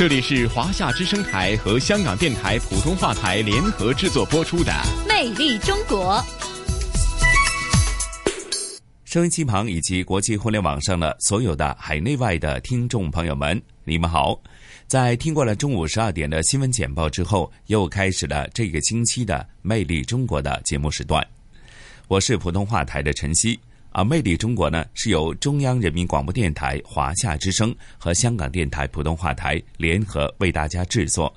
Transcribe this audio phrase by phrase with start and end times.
[0.00, 4.72] 这里是华夏之声台和香港电台普通话台联合制作播出的
[5.06, 6.14] 《魅力中国》。
[9.04, 14.40] 收音机旁以及国际互联网上的所有的海内外的听众朋友们，你们好！
[14.86, 21.22] 在听过了中午十二点的新闻简报之后，又开始了这个星期的《魅力中国》的节目时段。
[22.08, 23.60] 我是普通话台的晨曦，
[23.92, 31.32] 而《魅力中国》呢是由中央人民广播电台华夏之声和香港电台普通话台联合为大家制作。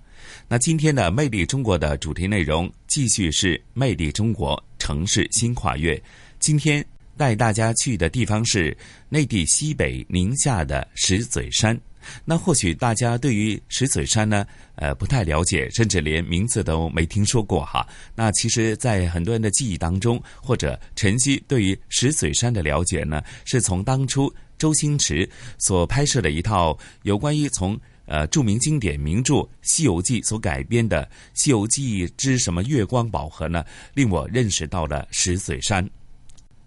[0.47, 5.95] 那今天的《魅力中国》的主题内容继续是《魅力中国城市新跨越》，
[6.39, 6.83] 今天
[7.17, 8.75] 带大家去的地方是
[9.09, 11.79] 内地西北宁夏的石嘴山。
[12.25, 17.87] 那或许大家对于石嘴山呢，呃，不太了解，甚至连名字都没听说过哈。
[18.15, 35.89] 那其实，在很多人的记忆当中，或者晨曦对于石嘴山的了解呢，是从当初周星驰所拍摄的一套有关于从呃著名经典名著《西游记》所改编的《西游记之什么月光宝盒》呢，令我认识到了石嘴山。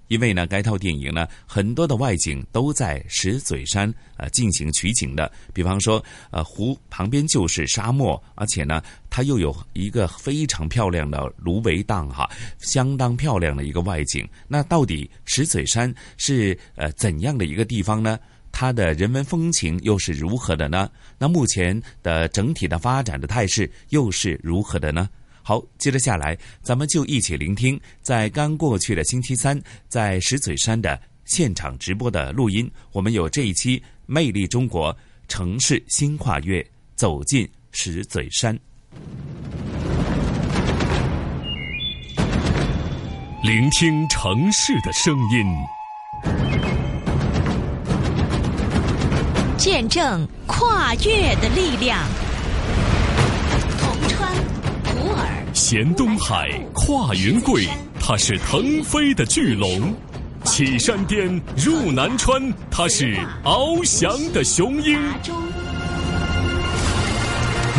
[0.09, 5.31] 因为呢，该套电影呢，很多的外景都在石嘴山呃进行取景的。
[5.53, 14.29] 比方说，呃，湖旁边就是沙漠，而且呢，它又有一个非常漂亮的芦苇荡哈，相当漂亮的一个外景。
[14.47, 18.19] 那到底石嘴山是呃怎样的一个地方呢？
[18.53, 20.89] 它的人文风情又是如何的呢？
[21.19, 25.11] 那目前的整体的发展的态势又是如何的呢？
[25.47, 32.69] 好，接着下来，咱们就一起聆听在刚过去的星期三，在石嘴山的现场直播的录音。
[32.91, 34.93] 我们有这一期《魅力中国
[35.29, 36.61] 城市新跨越》，
[36.97, 38.59] 走进石嘴山，
[43.45, 45.47] 聆听城市的声音，
[49.57, 52.05] 见证跨越的力量。
[55.57, 57.67] 衔东海，跨云贵，
[57.99, 59.81] 它是腾飞的巨龙；
[60.45, 65.01] 起山巅，入南川，它是翱翔的雄鹰。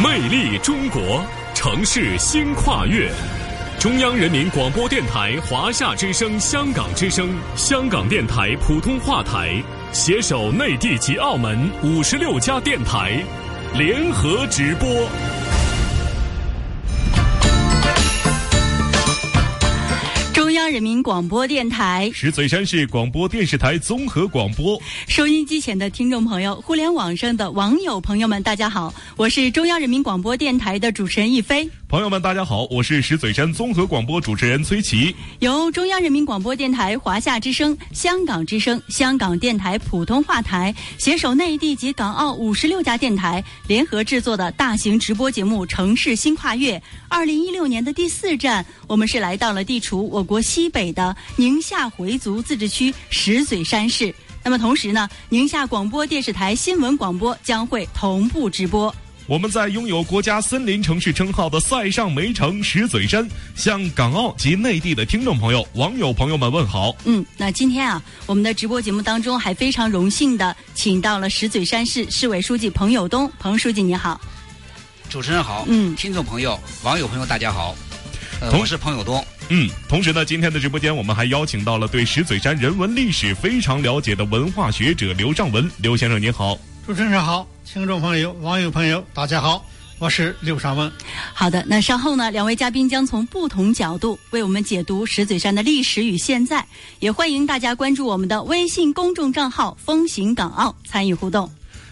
[0.03, 1.23] 魅力中国，
[1.53, 3.11] 城市新跨越。
[3.77, 9.61] 中央人民广播电台、华夏之声、香港之声、香港电台普通话台
[9.91, 13.23] 携手内地及澳门五十六家电台，
[13.75, 15.07] 联合直播。
[20.69, 31.69] 人民广播电台石嘴山市广播电视台综合广播，收音机前的听众朋友，互联网上的网友朋友们，大家好，我是中央人民广播电台的主持人一飞。
[31.87, 35.15] 朋友们，大家好，我是石嘴山综合广播主持人崔琦。
[35.39, 46.77] 由中央人民广播电台、华夏之声、香港之声、香港电台普通话台携手内地及港澳五十六家电台联合制作的大型直播节目《城市新跨越》。
[47.07, 54.13] 二零一六年的第四站，我们是来到了地处我国西北的宁夏回族自治区石嘴山市。
[54.43, 58.93] 那么同时呢，宁夏广播电视台新闻广播将会同步直播。
[59.25, 66.95] 我们在拥有国家森林城市称号的塞上煤城石嘴山，向港澳及内地的听众朋友、网友朋友们问好。
[67.03, 74.17] 嗯，那今天啊，我们的直播节目当中还非常荣幸的请到了石嘴山市市委书记彭友东，彭书记你好。
[75.09, 77.75] 主持人好，嗯，听众朋友、网友朋友大家好，
[78.57, 79.21] 我是彭友东。
[79.49, 86.57] 嗯，同时呢，今天的直播间我们还邀请到了对石嘴山人文历史非常了解的文化学者刘尚文，刘先生您好。
[86.85, 87.47] 主持人好。
[87.65, 89.65] 听众朋友、网友朋友，大家好，
[89.99, 90.91] 我是刘尚文。
[91.33, 96.65] 好的，那稍后呢，两位嘉宾将从不同角度为我们解读石嘴山的历史与现在，
[96.99, 101.49] 也欢迎大家关注我们的微信公众账号“风行港澳”参与互动。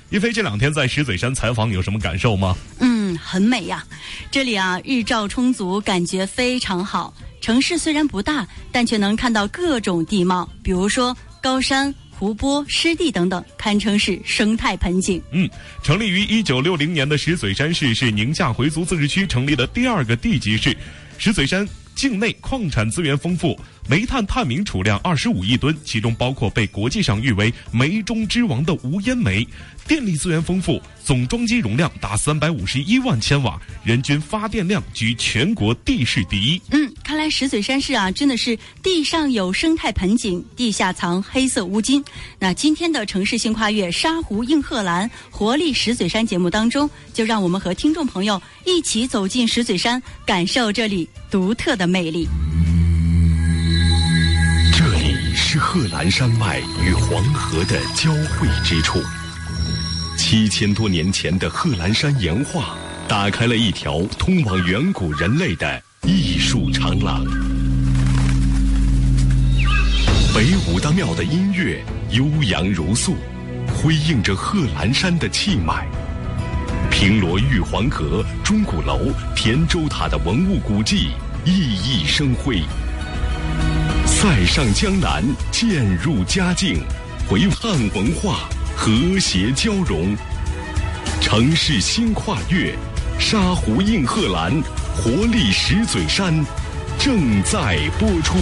[0.10, 2.56] 一飞这两天在石嘴山采访有什么感受吗？
[2.80, 3.84] 嗯，很美呀，
[4.30, 7.14] 这里啊日照充足，感觉非常好。
[7.46, 11.94] 城市虽然不大，但却能看到各种地貌，比如说高山。
[12.10, 15.22] 湖泊、湿地等等，堪称是生态盆景。
[15.32, 15.48] 嗯，
[15.84, 20.76] 成立于一九六零年的石嘴山市是宁夏回族自治区成立的第二个地级市。
[21.20, 23.56] 石嘴山境内矿产资源丰富，
[23.88, 29.48] 煤炭探明储量二十五亿吨，其中包括被国际上誉为“煤中之王”的无烟煤。
[29.88, 36.60] 电力资源丰富，总装机容量达三百五十一万千瓦，人均发电量居全国地市第一。
[36.72, 42.04] 嗯，看来石嘴山市啊，真的是地上有生态盆景，地下藏黑色乌金。
[42.40, 52.28] 那今天的城市性跨越沙湖映鹤兰活力石嘴山节目当中，就让我们和听众朋友一起走进石嘴山，感受这里独特的魅力。
[55.58, 59.02] 贺兰山脉与黄河的交汇之处。
[60.18, 62.76] 七千多年前的贺兰山岩画，
[63.08, 67.24] 打开了一条通往远古人类的艺术长廊。
[70.34, 73.16] 北武大庙的音乐悠扬如素，
[73.74, 75.88] 辉映着贺兰山的气脉。
[76.90, 81.10] 平罗玉皇阁、钟鼓楼、田州塔的文物古迹
[81.46, 82.62] 熠熠生辉。
[84.18, 85.22] 塞上江南，
[85.52, 86.82] 渐入佳境，
[87.28, 88.48] 回汉文化。
[88.74, 90.16] 和谐交融，
[91.20, 92.74] 城市新跨越，
[93.20, 94.54] 沙湖映鹤兰，
[94.96, 96.34] 活力石嘴山，
[96.98, 98.38] 正在播出。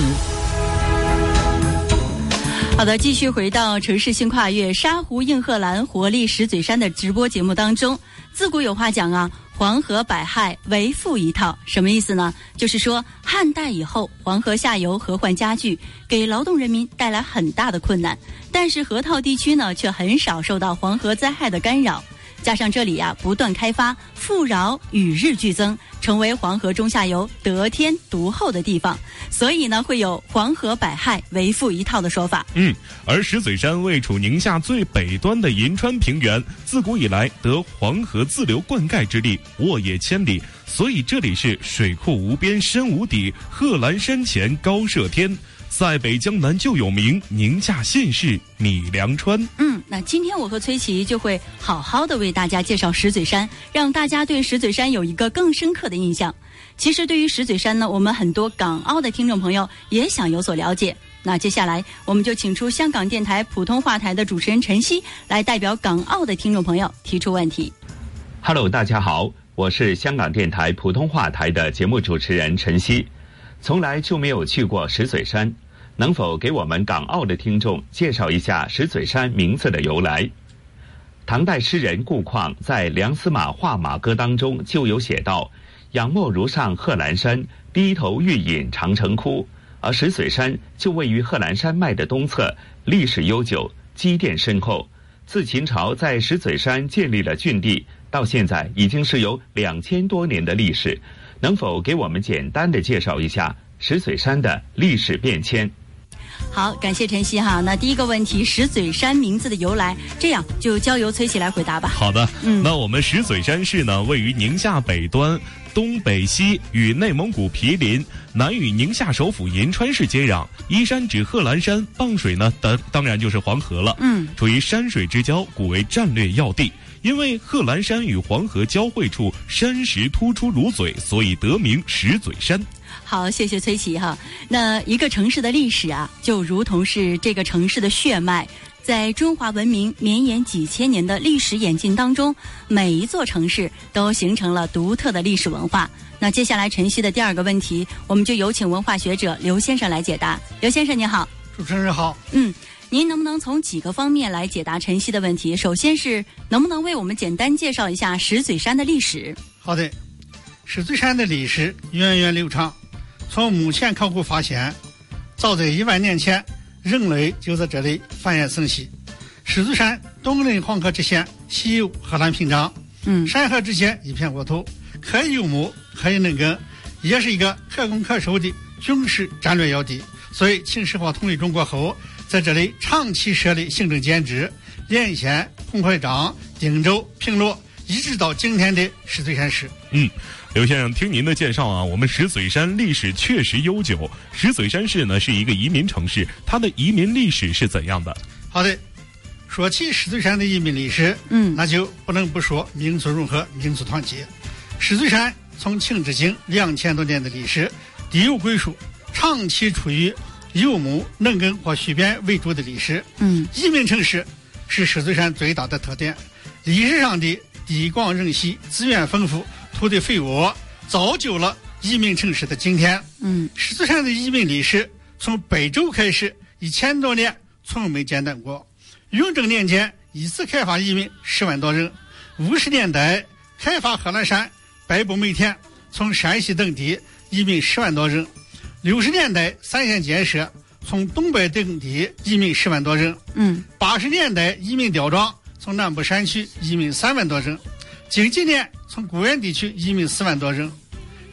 [2.78, 7.98] 好的，继续回到城市新跨越，沙湖映鹤兰，活力石嘴山的直播节目当中。
[8.32, 12.34] 自古有话讲啊，黄河百害为富一套，什么意思呢？
[12.58, 15.78] 就是说汉代以后，黄河下游河患加剧，
[16.08, 18.18] 给劳动人民带来很大的困难。
[18.52, 22.04] 但是河套地区呢，却很少受到黄河灾害的干扰。
[22.44, 29.00] 加上这里呀，不断开发，富饶与日俱增，成为黄河中下游得天独厚的地方，
[29.32, 32.46] 所以呢，会有“黄河百害为富一套”的说法。
[32.54, 32.76] 嗯，
[33.06, 45.36] 而石嘴山位处宁夏最北端的银川平原，自古以来得黄河自流灌溉之力，沃野千里，所以这里是水库无边深无底，贺兰山前高射天。
[45.76, 49.50] 塞北江南就有名，宁夏县市米粮川。
[49.58, 56.34] 嗯，那今天我和崔琦就会好好的为大家介绍石嘴山，让大家对石嘴山有一个更深刻的印象。
[56.78, 60.96] 其实对于石嘴山呢，我们很多港澳的听众朋友也想有所了解。
[61.24, 67.74] 那接下来我们就请出香港电台普通话台的主持人陈曦来代表港澳的听众朋友提出问题。
[68.42, 73.08] Hello，大家好，我是香港电台普通话台的节目主持人陈曦，
[73.60, 75.52] 从来就没有去过石嘴山。
[75.96, 80.30] 能否给我们港澳的听众介绍一下石嘴山名字的由来？
[81.26, 85.50] 唐代诗人顾况在《梁司马画马歌》当中就有写道
[85.94, 89.48] ：“仰卧如上贺兰山，低头欲饮长城窟。”
[89.80, 92.56] 而石嘴山就位于贺兰山脉的东侧，
[92.86, 94.88] 历史悠久，积淀深厚。
[95.26, 101.00] 自秦朝在石嘴山建立了郡地，到现在已经是有两千多年的历史。
[101.40, 105.70] 能否给我们简单的介绍一下石嘴山的历史变迁？
[106.54, 107.62] 好，感谢晨曦哈。
[107.62, 111.90] 那第一个问题，石嘴山名字的由来，这样就交由崔琦来回答吧。
[111.90, 115.40] 好的，嗯，那我们石嘴山市呢，位于宁夏北端，
[115.74, 123.98] 东北西与内蒙古毗邻，南与宁夏首府银川市接壤，依山指贺兰山，傍水呢，当当然就是黄河了。
[124.00, 126.72] 嗯，处于山水之交，古为战略要地。
[127.02, 132.58] 因为贺兰山与黄河交汇处山石突出如嘴，所以得名石嘴山。
[133.14, 134.18] 好，谢谢崔琦哈。
[134.50, 138.48] 那一个城市的历史啊，就如同是这个城市的血脉，
[138.82, 142.36] 在中华文明绵延几千年的历史演进当中，
[142.68, 145.88] 每一座城市都形成了独特的历史文化。
[146.18, 150.42] 那接下来晨曦的第二个问题，我们就有请文化学者刘先生来解答。
[150.60, 152.18] 刘先生您好，主持人好。
[152.32, 152.52] 嗯，
[152.90, 155.56] 您能不能从几个方面来解答晨曦的问题？
[155.56, 159.36] 首先是能不能为我们简单介绍一下石嘴山的历史？
[159.60, 159.88] 好的，
[160.66, 162.74] 石嘴山的历史源远流长。
[163.34, 164.72] 从目前考古发现，
[165.36, 166.46] 早在一万年前，
[166.84, 168.92] 人类就在这里繁衍生息。
[169.44, 172.72] 狮子山东临黄河之险，西有贺兰屏障，
[173.08, 174.64] 嗯，山河之间一片沃土，
[175.02, 176.56] 可以游牧，可以农耕，
[177.02, 180.00] 也是一个可攻可守的军事战略要地。
[180.32, 181.98] 所以秦始皇统一中国后，
[182.28, 184.54] 在这里长期设立行政监制，
[184.88, 189.70] 连县、彭淮章、定州、平罗，一直到今天的石嘴山市。
[189.92, 190.10] 嗯。
[190.54, 194.08] 刘先生，听您的介绍啊，我们石嘴山历史确实悠久。
[194.32, 198.16] 石嘴山市呢是一个移民城市，它的移民历史是怎样的？
[198.52, 198.78] 好的，
[199.48, 204.28] 说起石嘴山的移民历史，嗯，那就不能不说民族融合、民族团结。
[204.78, 207.72] 石嘴山从秦至今两千多年的历史，
[208.12, 208.78] 地有归属，
[209.12, 210.14] 长期处于
[210.52, 213.04] 游牧、农耕或蓄边为主的历史。
[213.18, 214.24] 嗯，移民城市
[214.68, 216.16] 是石嘴山最大的特点。
[216.64, 219.46] 历史上的地广人稀、资源丰富。
[219.74, 220.56] 土地肥沃，
[220.88, 223.04] 造就了移民城市的今天。
[223.20, 228.66] 嗯，石嘴山的移民历史从北周开始，一千多年从没间断过。
[229.10, 231.92] 雍正年间一次开发移民十万多人，
[232.38, 233.26] 五十年代
[233.58, 234.50] 开发贺兰山、
[234.88, 235.54] 百步梅田，
[235.92, 236.98] 从山西等地
[237.30, 238.26] 移民十万多人。
[238.82, 240.50] 六十年代三线建设，
[240.86, 243.18] 从东北等地移民十万多人。
[243.34, 247.58] 嗯，八十年代移民吊庄，从南部山区移民三万多人。
[248.10, 250.70] 近几年从固原地区移民四万多人。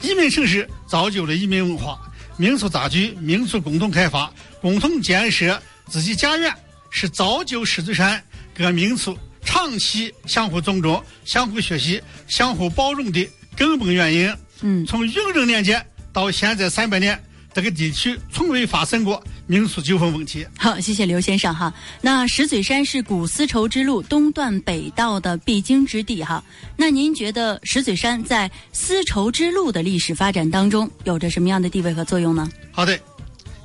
[0.03, 2.01] 移民城市造就了移民文化，
[2.37, 6.55] 民族杂居，民族共同开发，共同建设自己家园，
[6.91, 8.23] 是造就石嘴山
[8.55, 14.33] 各民族长期相互尊重、相互学习、相互包容的根本原因。
[14.61, 17.21] 嗯，从雍正年间到现在三百年。
[17.53, 20.47] 这个地区从未发生过民俗纠纷问题。
[20.57, 21.73] 好，谢谢刘先生哈。
[22.01, 26.43] 那石嘴山是古丝绸之路东段北道的必经之地哈。
[26.77, 32.49] 那您觉得石嘴山在丝绸之路的历史发展当中有着什么样的地位和作用呢？
[32.71, 32.99] 好的，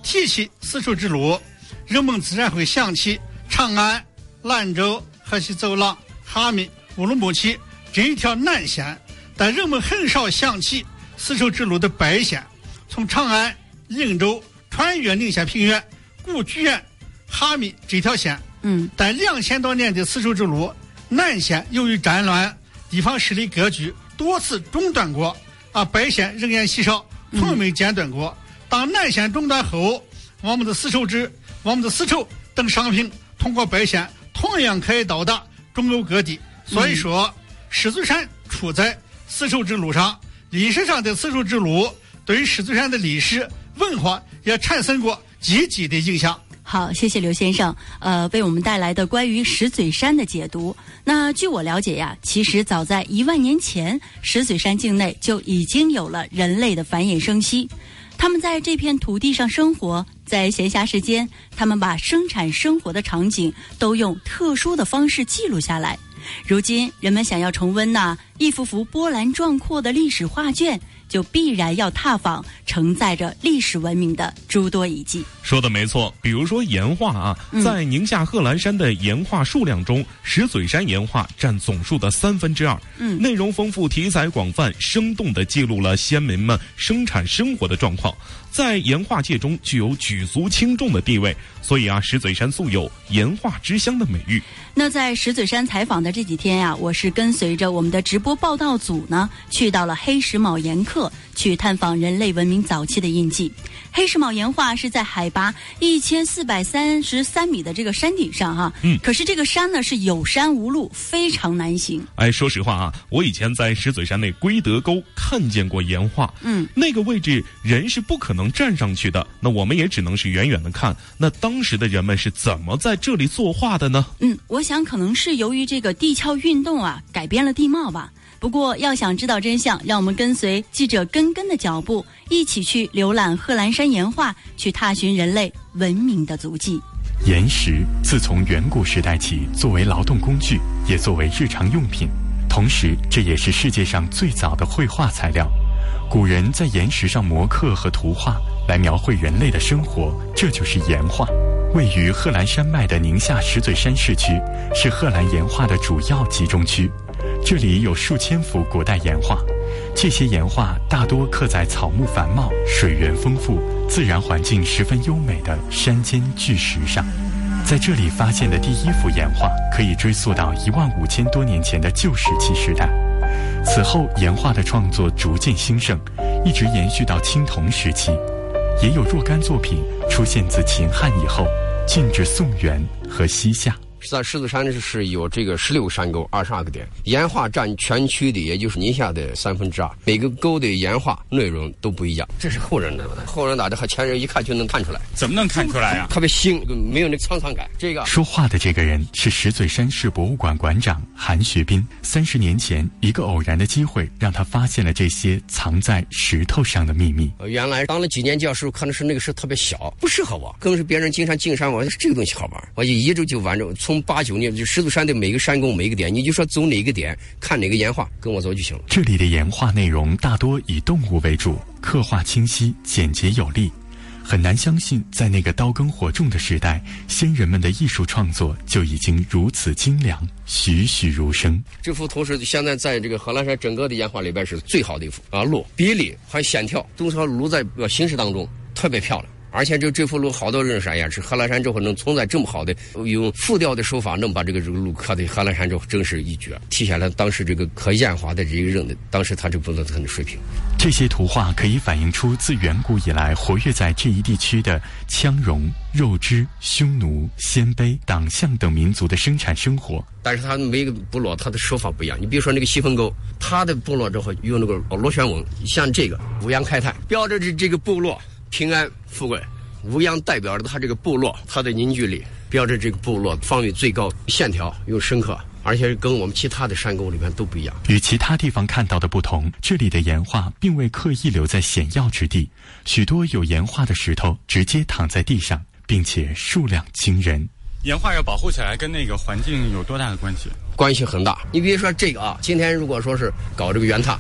[0.02, 1.40] 提起丝绸之路，
[1.86, 4.04] 人们自然会想起长安、
[4.42, 7.56] 兰州、河西走廊、哈密、乌鲁木齐
[7.94, 9.00] 这一条南线，
[9.38, 10.84] 但人们很少想起
[11.18, 12.44] 丝绸之路的北线，
[12.90, 13.56] 从长安。
[13.96, 15.84] 颍州穿越宁夏平原，
[16.22, 16.84] 故居园、
[17.28, 20.72] 哈密这条线，嗯，但两千多年的丝绸之路
[21.08, 22.56] 南线由于战乱、
[22.90, 25.36] 地方势力割据，多次中断过，
[25.72, 27.06] 啊，北线人烟稀少，
[27.38, 28.36] 从没间断过。
[28.68, 30.04] 当南线中断后，
[30.42, 31.32] 我们的丝绸之、
[31.64, 35.42] 我们的丝绸等商品通过北线同样可以到达
[35.74, 36.40] 中欧各地。
[36.66, 37.34] 所以说，
[37.70, 38.98] 石嘴山处在
[39.28, 41.88] 丝绸之路上，历史上的丝绸之路
[42.26, 43.48] 对于狮子山的历史。
[43.78, 46.40] 文化也产生过积极的影响。
[46.68, 50.76] 好，谢谢刘先生，呃，为我们带来的关于石嘴山的解读。
[51.04, 57.70] 那据我了解呀，其实早在一万年前，石嘴山境内就已经有了人类的繁衍生息。
[58.18, 66.00] 他们在这片土地上生活，在闲暇时间，他们把生产生活的场景都用特殊的方式记录下来。
[66.48, 70.82] 如今，人们想要重温那一幅幅波澜壮阔的历史画卷。
[71.16, 75.24] 就必然要踏访承载着历史文明的诸多遗迹。
[75.44, 82.78] 说的没错，比如说岩画啊，在宁夏贺兰山的岩画数量中，石嘴山岩画占总数的三分之二。
[82.98, 88.14] 嗯，内容丰富，题材广泛，生动地记录了先民们生产生活的状况，
[88.52, 91.34] 在岩画界中具有举足轻重的地位。
[91.62, 94.40] 所以啊，石嘴山素有“岩画之乡”的美誉。
[94.76, 103.52] 那在石嘴山采访的这几天呀，我是跟随着我们的直播报道组呢，去到了黑石卯岩刻，去探访人类文明早期的印记。
[103.92, 112.06] 黑石帽岩画是在海拔一千四百三十三米的这个山顶上哈，嗯，可是这个山呢是有山无路，非常难行。
[112.16, 120.96] 哎，说实话啊，我以前在石嘴山内归德沟看见过岩画，嗯，那个位置人是不可能站上去的，那我们也只能是远远的看。
[121.18, 124.06] 那当当时的人们是怎么在这里作画的呢？
[124.20, 128.12] 嗯，我想可能是由于这个地壳运动啊，改变了地貌吧。
[128.40, 136.82] 不过要想知道真相，让我们跟随记者根根的脚步，一起去浏览贺兰山岩画，去踏寻人类文明的足迹。
[137.26, 142.08] 岩石自从远古时代起，作为劳动工具，也作为日常用品，
[142.50, 145.50] 同时这也是世界上最早的绘画材料。
[146.10, 148.36] 古人在岩石上磨刻和图画。
[148.68, 151.28] 来描绘人类的生活，这就是岩画。
[151.76, 154.32] 位于贺兰山脉的宁夏石嘴山市区，
[154.74, 156.90] 是贺兰岩画的主要集中区。
[157.46, 159.38] 这里有数千幅古代岩画，
[159.96, 167.06] 这些岩画大多刻在草木繁茂、水源丰富、自然环境十分优美的山间巨石上。
[167.64, 172.90] 在这里发现的第一幅岩画，可以追溯到一万五千多年前的旧石器时代。
[173.64, 176.00] 此后，岩画的创作逐渐兴盛，
[176.44, 178.10] 一直延续到青铜时期。
[178.82, 181.46] 也有若干作品出现自秦汉以后，
[181.86, 183.76] 进至宋元和西夏。
[184.10, 189.90] 在狮子山是有这个十六个山沟，二十二个点，岩画占全区的，也就是宁夏的三分之二。
[190.06, 192.28] 每个沟的岩画内容都不一样。
[192.40, 195.02] 这是后人的，后人打的和前人一看就能看出来。
[195.14, 196.08] 怎么能看出来呀？
[196.10, 197.70] 特别新，没有那沧桑感。
[197.78, 201.86] 这个说话的这个人是石嘴山市博物馆馆长韩学斌。
[202.02, 207.32] 三十年前，一个偶然的机会让他发现了这些藏在石头上的秘密。
[207.48, 210.56] 原来当了几年教授，可能是那个时候特别小，不适合我。
[210.60, 213.95] 更是别人经常进山，我说这个东西好玩，我就一直就玩着从。
[214.04, 218.84] 八九年就石头山的每个山沟每个点，你就说走哪个点看哪个岩画，跟我走就行了。
[218.88, 223.72] 这里的岩画内容大多以动物为主，刻画清晰简洁有力。
[224.28, 231.64] 很难相信，在那个刀耕火种的时代，先人们的艺术创作就已经如此精良，栩栩如生。
[231.80, 239.32] 这幅图是现在在这个贺兰山整个的岩画里边是最好的一幅啊，鹿比例还有线条，都是路在形式当中特别漂亮。
[239.56, 250.38] 而且这这幅路好多人说呀，是贺兰山之后能存在这么好的用复调的手法，能把这个这个路刻的贺兰山之后真是一绝，体现了当时这个刻烟花的这个人的当时他这工作的水平。
[250.78, 260.06] 这些图画可以反映出自远古以来活跃在这一地区的羌戎、肉支、匈奴、鲜卑、党项等民族的生产生活。
[260.22, 262.18] 但是他每个部落他的手法不一样。
[262.20, 268.22] 你比如说那个西风沟，他的部落之后用那个螺旋纹，像这个五羊开泰，标志着这个部落。
[268.58, 269.38] 平安富贵，
[269.84, 277.76] 吴央代表着他这个部落，他的凝聚力，标志这个部落方位最高，线条又深刻，而且跟我们其他的山沟里面都不一样。
[277.90, 282.50] 与其他地方看到的不同，这里的岩画并未刻意留在险要之地，
[282.86, 287.46] 许多有岩画的石头直接躺在地上，并且数量惊人。
[287.84, 290.50] 岩画要保护起来，跟那个环境有多大的关系？
[290.78, 291.46] 关系很大。
[291.52, 294.18] 你比如说这个啊，今天如果说是搞这个圆塔，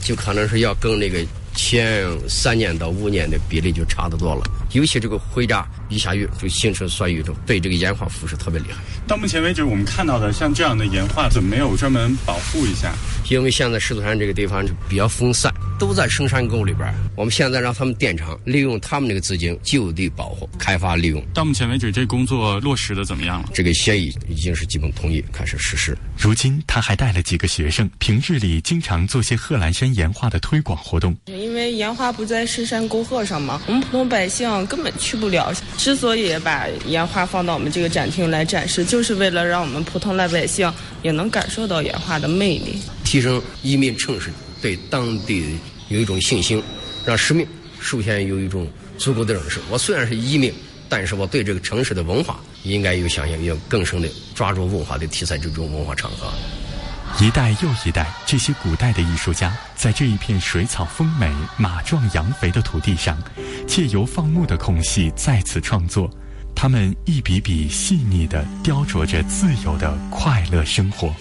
[0.00, 1.18] 就可能是要跟那个。
[1.54, 4.42] 前三年到五年的比例就差得多了，
[4.72, 8.80] 尤其这个灰渣一下雨就形成酸雨，就对这个岩画腐蚀特别厉害。
[9.06, 12.92] 到目前为止，我们看到的像这样的岩画，怎么没有专门保护一下？
[13.30, 16.92] 因为现在石头山这个地方是比较分散，都在深山沟里边。
[17.16, 21.22] 我们现在让他们电厂利用他们那个资金就地保护、开发利用。
[21.32, 23.48] 到目前为止，这工作落实的怎么样了？
[23.54, 25.96] 这个协议已经是基本同意开始实施。
[26.18, 31.16] 如今他还带了几个学生，平日里经常做些贺兰山岩画的推广活动。
[31.26, 35.52] 因为岩画不在深山沟壑上嘛，我们普通百姓根本去不了。
[35.76, 46.62] 之所以把烟花放到我们这个展厅来展示，就是为了让我们普通老百姓也能感受到烟花的魅力，提升移民城市对当地有一种信心，
[47.04, 47.46] 让市民
[47.80, 48.66] 首先有一种
[48.98, 49.58] 足够的认识。
[49.70, 50.52] 我虽然是移民，
[50.88, 56.32] 但是我对这个城市的文化应该有相应要更深的抓住文化的题材这种文化场合。
[57.20, 63.16] 一代又一代，这些古代的艺术家，在这一片水草丰美、马壮羊肥的土地上，
[63.66, 66.10] 借由放牧的空隙再次创作。
[66.54, 71.14] 他们一笔笔细腻地雕琢着自由的快乐生活。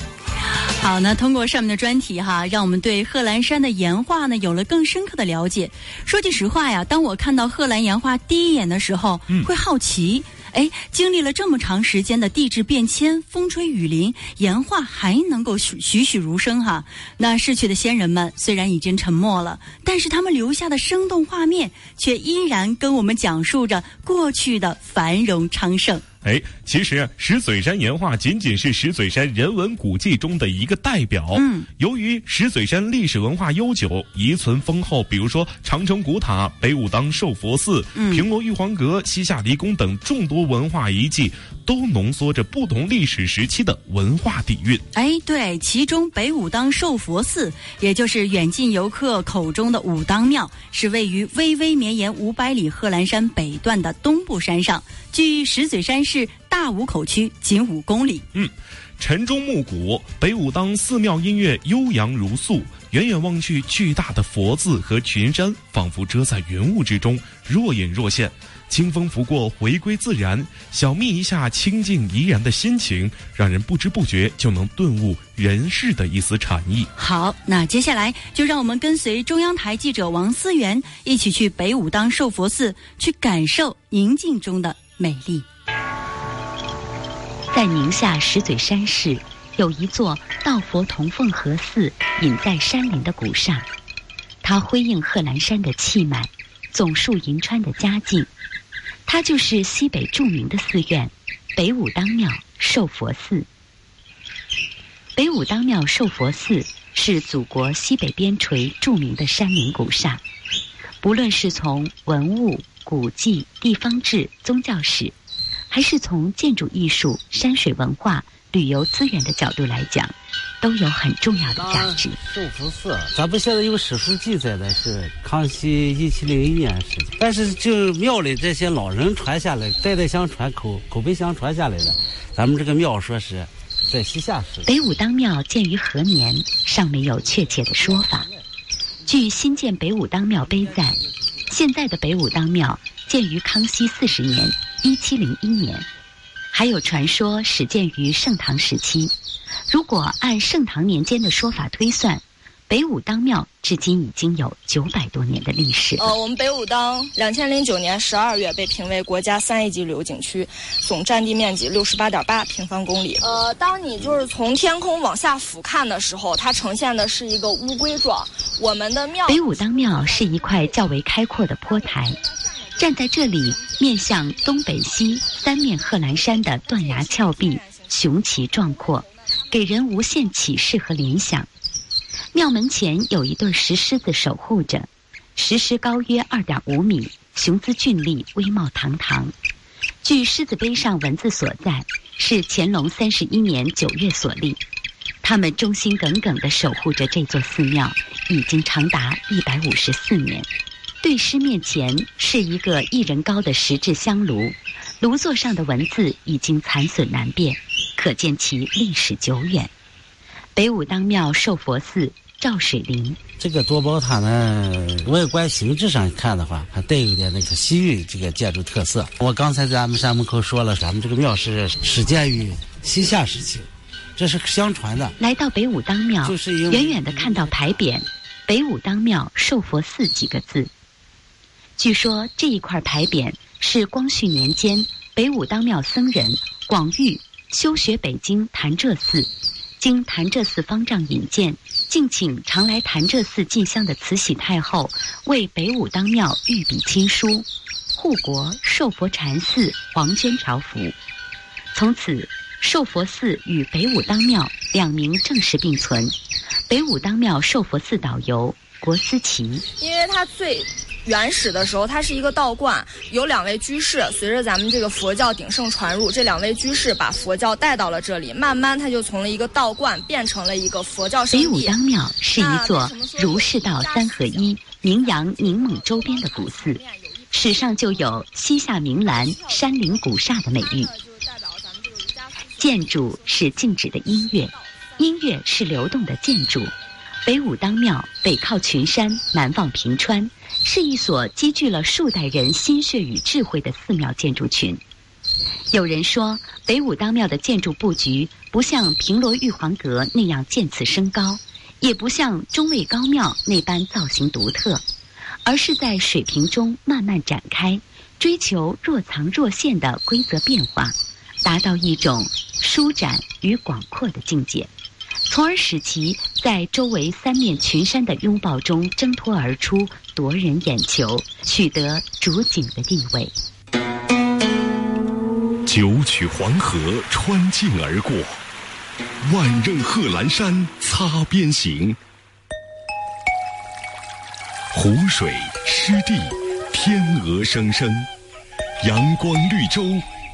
[0.82, 5.70] 好，那通过上面的专题哈，让我们对贺兰山的岩画呢有了更深刻的了解。
[6.06, 10.24] 说句实话呀，当我看到贺兰岩画第一眼的时候，会好奇。
[10.54, 16.84] 哎，经历了这么长时间的地质变迁、风吹雨淋，岩画还能够栩栩如生哈。
[17.18, 26.02] 那逝去的先人们虽然已经沉默了，但是他们留下的生动画面却依然跟我们讲述着过去的繁荣昌盛。
[26.24, 31.34] 哎，其实石嘴山岩画仅仅是石嘴山人文古迹中的一个代表。
[31.38, 41.32] 嗯，由于石嘴山历史文化悠久，遗存丰厚，比如说长城古塔、北武当寿佛寺、平罗玉皇阁、西夏离宫等众多文化遗迹，
[41.66, 44.80] 都浓缩着不同历史时期的文化底蕴。
[44.94, 54.82] 哎，对，其中北武当寿佛寺，也就是远近游客口中的武当庙，是位于巍巍绵延五百里贺兰山北段的东部山上。
[55.12, 58.22] 距石嘴山市大武口区仅五公里。
[58.34, 58.50] 嗯，
[58.98, 62.62] 晨钟暮鼓，北武当寺庙音乐悠扬如诉。
[62.92, 68.30] 远远望去，巨大的佛字和群山仿佛遮在云雾之中，若隐若现。
[68.72, 76.88] 清风拂过，回归自然，小眯一下清静怡然的心情，让人不知不觉就能顿悟人世的一丝禅意。
[76.96, 84.74] 好，那接下来就让我们跟随中央台记者王思源一起去北武当寿佛寺，去感受宁静中的。
[84.96, 85.44] 美丽，
[87.56, 89.18] 在宁夏石嘴山市
[89.58, 93.62] 有一座道佛同凤和寺，隐在山林的古刹，
[94.44, 96.24] 它辉映贺兰山的气脉，
[96.72, 98.24] 总树银川的佳境。
[99.14, 101.12] 它就是西北著名的寺院
[101.58, 103.44] 北武当庙寿佛寺。
[105.18, 110.22] 北武当庙寿佛寺是祖国西北边陲著名的山林古刹，
[111.02, 112.62] 不论是从文物。
[112.86, 115.14] 古迹、地方志、宗教史，
[115.68, 120.10] 还是从建筑艺术、山水文化、旅游资源的角度来讲，
[120.62, 122.10] 都有很重要的价值。
[122.34, 131.94] 寿福寺，咱们现在有史书记载的是康熙一七零一年事情，但是就庙里这些老人传下来，代代相传、口口碑相传下来的，
[132.34, 133.46] 咱们这个庙说是
[133.92, 134.62] 在西夏时。
[134.66, 136.36] 北武当庙建于何年，
[136.66, 138.26] 尚没有确切的说法。
[139.06, 140.96] 据新建北武当庙碑载。
[141.52, 144.50] 现在的北武当庙建于康熙四十年
[144.84, 145.78] （一七零一年），
[146.54, 149.10] 还有传说始建于盛唐时期。
[149.72, 152.22] 如果按盛唐年间的说法推算，
[152.68, 155.98] 北武当庙至今已经有九百多年的历史。
[155.98, 160.48] 呃，我们北武当两千零九年十二月被评为国家三 A 级旅游景区，
[160.82, 163.18] 总占地面积六十八点八平方公里。
[163.22, 168.26] 呃，当你就是从天空往下俯瞰的时候，它呈现的是一个乌龟状。
[168.60, 172.10] 我们的庙北武当庙是一块较为开阔的坡台，
[172.82, 179.06] 站在这里，面向东北西三面贺兰山的断崖峭壁，雄奇壮阔，
[179.52, 181.48] 给人无限启示和联想。
[182.34, 184.90] 庙门前有一对石狮子守护着，
[185.36, 189.32] 石狮高约二点五米，雄姿俊丽，威貌堂堂。
[190.02, 191.86] 据狮子碑上文字所在，
[192.18, 194.58] 是乾隆三十一年九月所立。
[195.22, 197.92] 他们忠心耿耿地守护着这座寺庙，
[198.28, 200.44] 已经长达一百五十四年。
[201.02, 204.52] 对诗面前是一个一人高的石质香炉，
[205.00, 207.56] 炉座上的文字已经残损难辨，
[207.96, 209.68] 可见其历史久远。
[210.54, 219.08] 北武当庙寿佛寺赵水林，这个多宝塔呢，外观形制上看的话，还带有点那个西域这个建筑特色。
[219.18, 223.60] 我刚才在咱们山门口说了，咱们这个庙是始建于西夏时期，
[224.16, 225.12] 这是相传的。
[225.18, 226.30] 来到北武当庙，
[226.72, 228.00] 远远的看到牌匾
[228.46, 230.68] “北武当庙寿佛寺”几个字。
[231.82, 236.32] 据说这一块牌匾是光绪年间北武当庙僧人
[236.68, 239.28] 广玉修学北京潭柘寺。
[239.80, 241.58] 经潭柘寺方丈引荐，
[241.90, 244.88] 敬请常来潭柘寺进香的慈禧太后
[245.26, 247.44] 为北武当庙御笔亲书，
[247.96, 250.78] 护国寿佛禅寺黄绢朝服。
[251.74, 252.30] 从此，
[252.62, 256.08] 寿佛寺与北武当庙两名正式并存。
[256.68, 260.64] 北武当庙寿佛寺导游国思琪，因为他最。
[261.06, 264.04] 原始的时候，它是一个道观，有两位居士。
[264.12, 271.48] 随着咱们这个佛教鼎盛传入，这两位居士把佛教带到了这里，慢慢它就从了一个道观变成了一个佛教圣地。
[271.48, 276.80] 北武当庙是一座儒释道三合一、名扬宁蒙周边的古寺，
[277.32, 280.86] 史上就有“西夏名兰，山林古刹”的美誉。
[282.60, 284.48] 建筑是静止的音乐，
[285.00, 286.62] 音乐是流动的建筑。
[287.26, 290.30] 北武当庙北靠群山，南望平川。
[290.64, 294.78] 是一所积聚了数代人心血与智慧的寺庙建筑群。
[295.72, 301.38] 有人说，北武当庙的建筑布局不像平罗玉皇阁那样渐次升高，
[301.80, 304.80] 也不像中卫高庙那般造型独特，
[305.44, 307.80] 而是在水平中慢慢展开，
[308.20, 310.92] 追求若藏若现的规则变化，
[311.44, 314.68] 达到一种舒展与广阔的境界。
[315.24, 323.32] 从而使其在周围三面群山的拥抱中挣脱而出，夺人眼球，取得主景的地位。
[325.66, 326.78] 九曲黄河
[327.10, 328.12] 穿境而过，
[329.32, 331.96] 万仞贺兰山擦边行。
[334.74, 335.34] 湖水
[335.66, 336.20] 湿地，
[336.74, 337.90] 天鹅声声，
[338.86, 339.82] 阳光绿洲，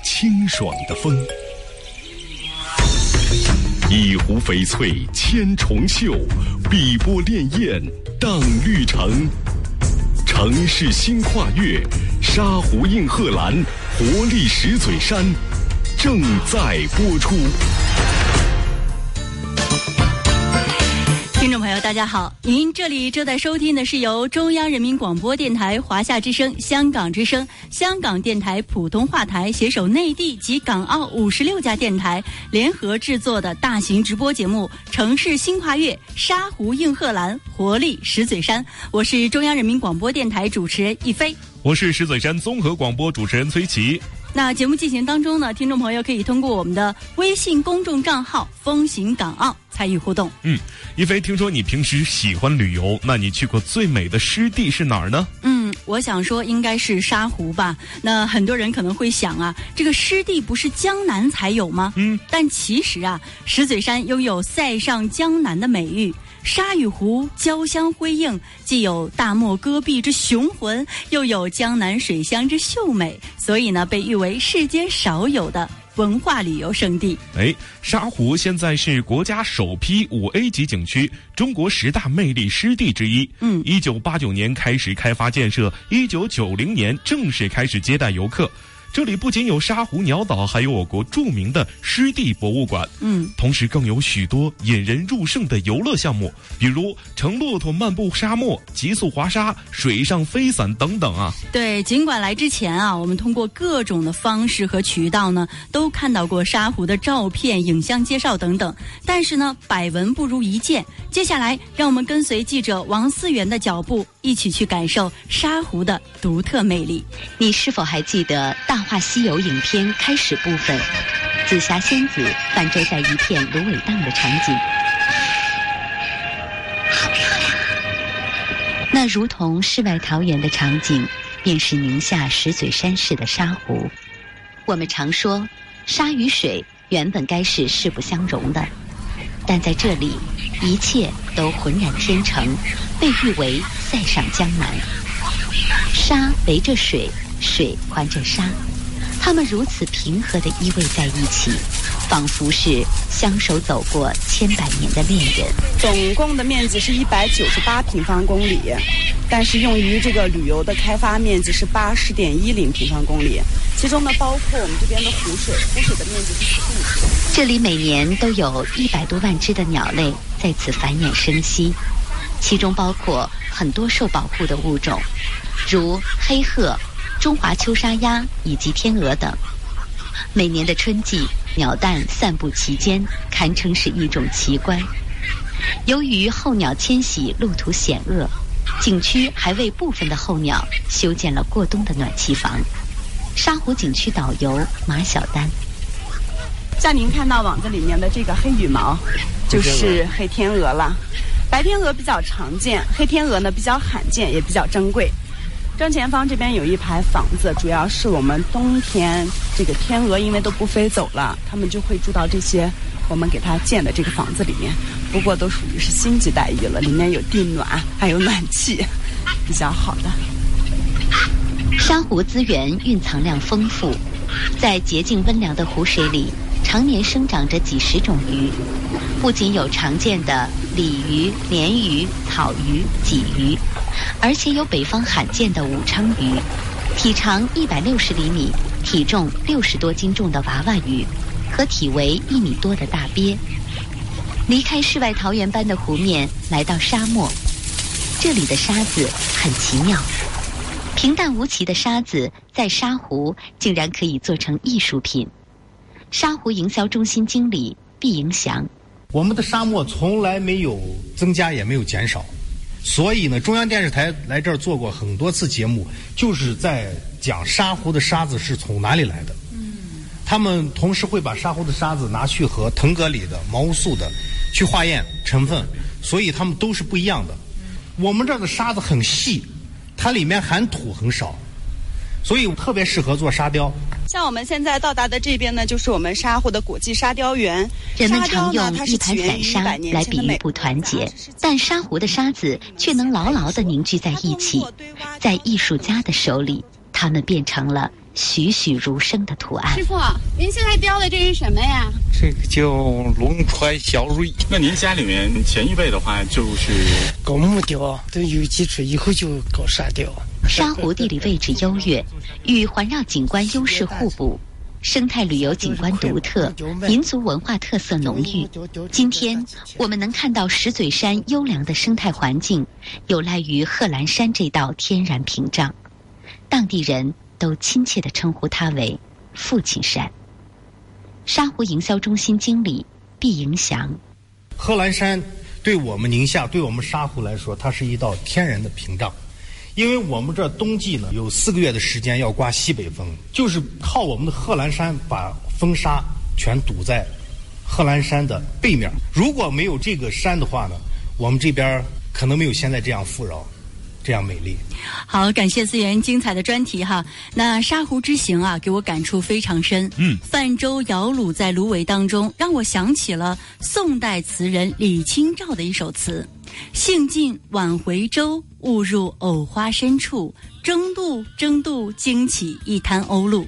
[0.04, 1.16] 清爽的风。
[3.92, 6.14] 一湖翡翠千重秀，
[6.70, 7.82] 碧波潋滟
[8.20, 9.30] 荡绿城。
[10.38, 11.82] 城市新跨越，
[12.22, 13.56] 沙湖映贺兰，
[13.98, 15.26] 活力石嘴山，
[15.98, 17.36] 正在播出。
[21.60, 22.32] 朋友，大家好！
[22.44, 38.64] 您这里正在收听的是由中央人民广播电台华夏之声、香港之声、香港电台普通话台携手内地及港澳五十六家电台联合制作的大型直播节目《城市新跨越》，沙湖映贺兰，活力石嘴山。
[38.92, 44.00] 我是中央人民广播电台主持人一飞，我是石嘴山综合广播主持人崔琦。
[44.38, 50.30] 那节目进行当中呢，听众朋友可以通过我们的微信公众账号“风行港澳”参与互动。
[50.44, 50.60] 嗯，
[50.96, 55.28] 一飞，听说你平时喜欢旅游，那你去过最美的湿地是哪儿呢？
[55.42, 57.76] 嗯，我想说应该是沙湖吧。
[58.04, 61.92] 那很多人可能会想啊，这个湿地不是江南才有吗？
[61.96, 66.14] 嗯，但其实啊，石嘴山拥有“塞上江南”的美誉。
[66.48, 77.18] 沙与湖交相辉映，既有大漠戈壁之雄浑，又有江南水乡之秀美，所以呢，被誉为世间少有的文化旅游胜地。
[77.38, 83.30] 哎，沙湖现在是国家首批五 A 级景区，中国十大魅力湿地之一。
[83.42, 88.50] 嗯，一九八九年开始开发建设，一九九零年正式开始接待游客。
[88.98, 92.90] 这里不仅有沙湖鸟岛，还有我国著名的湿地博物馆。
[93.00, 101.32] 嗯，同时更有许多引人入胜的游乐项目，比如乘骆驼漫步沙漠、极速滑沙、水上飞伞等等啊。
[101.52, 110.84] 对，尽管来之前啊，我们通过各种的方式和渠道呢，都看到过沙湖的照片、影像介绍等等，但是呢，百闻不如一见。
[111.12, 117.02] 接下来，让我们跟随记者王思源的脚步，一起去感受沙湖的独特魅力。
[117.38, 120.78] 你是否还记得《大话西游》影片开始部分，
[121.48, 124.54] 紫霞仙子泛舟在一片芦苇荡的场景？
[126.92, 127.52] 好漂亮！
[128.92, 131.08] 那如同世外桃源的场景，
[131.42, 133.90] 便是宁夏石嘴山市的沙湖。
[134.66, 135.48] 我们常说，
[135.86, 138.68] 沙与水原本该是势不相容的，
[139.48, 140.12] 但在这里，
[140.62, 142.46] 一切都浑然天成，
[143.00, 144.68] 被誉为“塞上江南”。
[145.94, 148.44] 沙围着水，水环着沙，
[149.20, 151.52] 它们如此平和地依偎在一起，
[152.10, 155.46] 仿佛是相守走过千百年的恋人。
[155.80, 158.62] 总共的面积是一百九十八平方公里，
[159.30, 163.42] 但是用于这个旅游的开发面积是八十点一零平方公里，
[163.76, 167.10] 其中呢包括我们这边的湖水，湖水的面积是十五。
[167.34, 171.74] 这里每年都有一百多万只的鸟类在此繁衍生息，
[172.40, 175.00] 其中包括很多受保护的物种，
[175.70, 176.76] 如黑鹤、
[177.20, 179.32] 中华秋沙鸭以及天鹅等。
[180.34, 184.80] 每年的春季，鸟蛋散布其间，堪称是一种奇观。
[185.86, 188.30] 由于候鸟迁徙路途险恶，
[188.82, 192.60] 景区还为部分的候鸟修建了过冬的暖气房。
[193.36, 195.50] 沙湖景区导游马小丹。
[196.80, 198.98] 像您看到网子里面的这个黑羽毛，
[199.50, 200.96] 就是黑天鹅了。
[201.50, 205.12] 白天鹅比较常见，黑天鹅呢比较罕见，也比较珍贵。
[205.78, 212.68] 正前方这边有一排房子，主要是我们冬天这个天鹅因为都不飞走了，它们就会住到这些
[213.08, 214.74] 我们给它建的这个房子里面。
[215.12, 218.84] 不过都属于是星级待遇了，里面有地暖，还有暖气，
[219.46, 220.10] 比较好的。
[221.78, 223.94] 沙湖资源蕴藏量丰富，
[224.60, 226.34] 在洁净温凉的湖水里。
[226.64, 228.50] 常年生长着几十种鱼，
[229.22, 233.58] 不仅有常见的鲤鱼、鲢鱼、草鱼、鲫鱼，
[234.22, 236.36] 而且有北方罕见的武昌鱼，
[236.96, 238.52] 体长一百六十厘米、
[238.84, 241.04] 体重六十多斤重的娃娃鱼，
[241.52, 243.36] 和体围一米多的大鳖。
[244.48, 247.28] 离开世外桃源般的湖面，来到沙漠，
[248.20, 250.00] 这里的沙子很奇妙，
[250.96, 255.28] 平淡无奇的沙子在沙湖竟然可以做成艺术品。
[256.12, 258.64] 沙湖营销中心经理毕迎祥：
[259.12, 260.80] 我们的沙漠从来没有
[261.16, 262.26] 增加，也没有减少，
[262.84, 266.92] 所以呢，中央电视台来这儿做过很多次节目，就是在
[267.22, 269.34] 讲沙湖的沙子是从哪里来的。
[269.54, 269.74] 嗯，
[270.26, 274.12] 他们同时会把沙湖的沙子拿去和腾格里的、毛乌素的
[274.54, 275.66] 去化验成分，
[276.02, 277.34] 所以它们都是不一样的。
[277.96, 279.42] 我们这儿的沙子很细，
[279.96, 281.34] 它里面含土很少，
[282.24, 283.72] 所以特别适合做沙雕。
[284.08, 287.70] 像我们现在到达的这边呢，就是我们沙湖的国际沙雕园。
[287.98, 294.64] 人们常用一盘散沙来比喻不团结，但沙湖的沙子却能牢牢地凝聚在一起，
[295.20, 299.76] 在艺术家的手里，它们变成了栩栩如生的图案。
[299.76, 299.96] 师傅，
[300.38, 301.92] 您现在雕的这是什么呀？
[302.20, 302.70] 这个叫
[303.20, 304.32] 龙川小瑞。
[304.50, 306.72] 那您家里面前一辈的话就是
[307.24, 310.10] 搞木雕，都有基础以后就搞沙雕。
[310.48, 312.04] 沙湖地理位置优越，
[312.46, 314.40] 与环绕景观优势互补，
[314.82, 316.54] 生态旅游景观独特，
[316.88, 318.48] 民族文化特色浓郁。
[318.92, 319.46] 今天
[319.78, 322.66] 我们能看到石嘴山优良的生态环境，
[323.08, 325.74] 有赖于贺兰山这道天然屏障，
[326.48, 328.98] 当地人都亲切地称呼它为
[329.34, 330.10] “父亲山”。
[331.26, 332.86] 沙湖营销中心经理
[333.20, 333.94] 毕迎祥：
[334.56, 335.22] 贺兰山
[335.62, 339.12] 对我们宁夏，对我们沙湖来说，它是一道天然的屏障。
[339.78, 346.04] 因为我们这冬季呢，有四个月的时间要刮西北风，就是靠我们的贺兰山把风沙
[346.36, 347.06] 全堵在
[347.64, 348.90] 贺兰山的背面。
[349.14, 350.76] 如果没有这个山的话呢，
[351.16, 351.80] 我们这边
[352.12, 353.46] 可能没有现在这样富饶，
[354.04, 354.58] 这样美丽。
[355.06, 357.06] 好，感谢思源精彩的专题哈。
[357.36, 359.88] 那沙湖之行啊，给我感触非常深。
[359.98, 366.28] 嗯，泛舟摇橹在芦苇当中，让我想起了宋代词人李清照的一首词。
[366.74, 370.34] 兴尽晚回舟，误入藕花深处，
[370.64, 373.48] 争渡争渡，惊起一滩鸥鹭。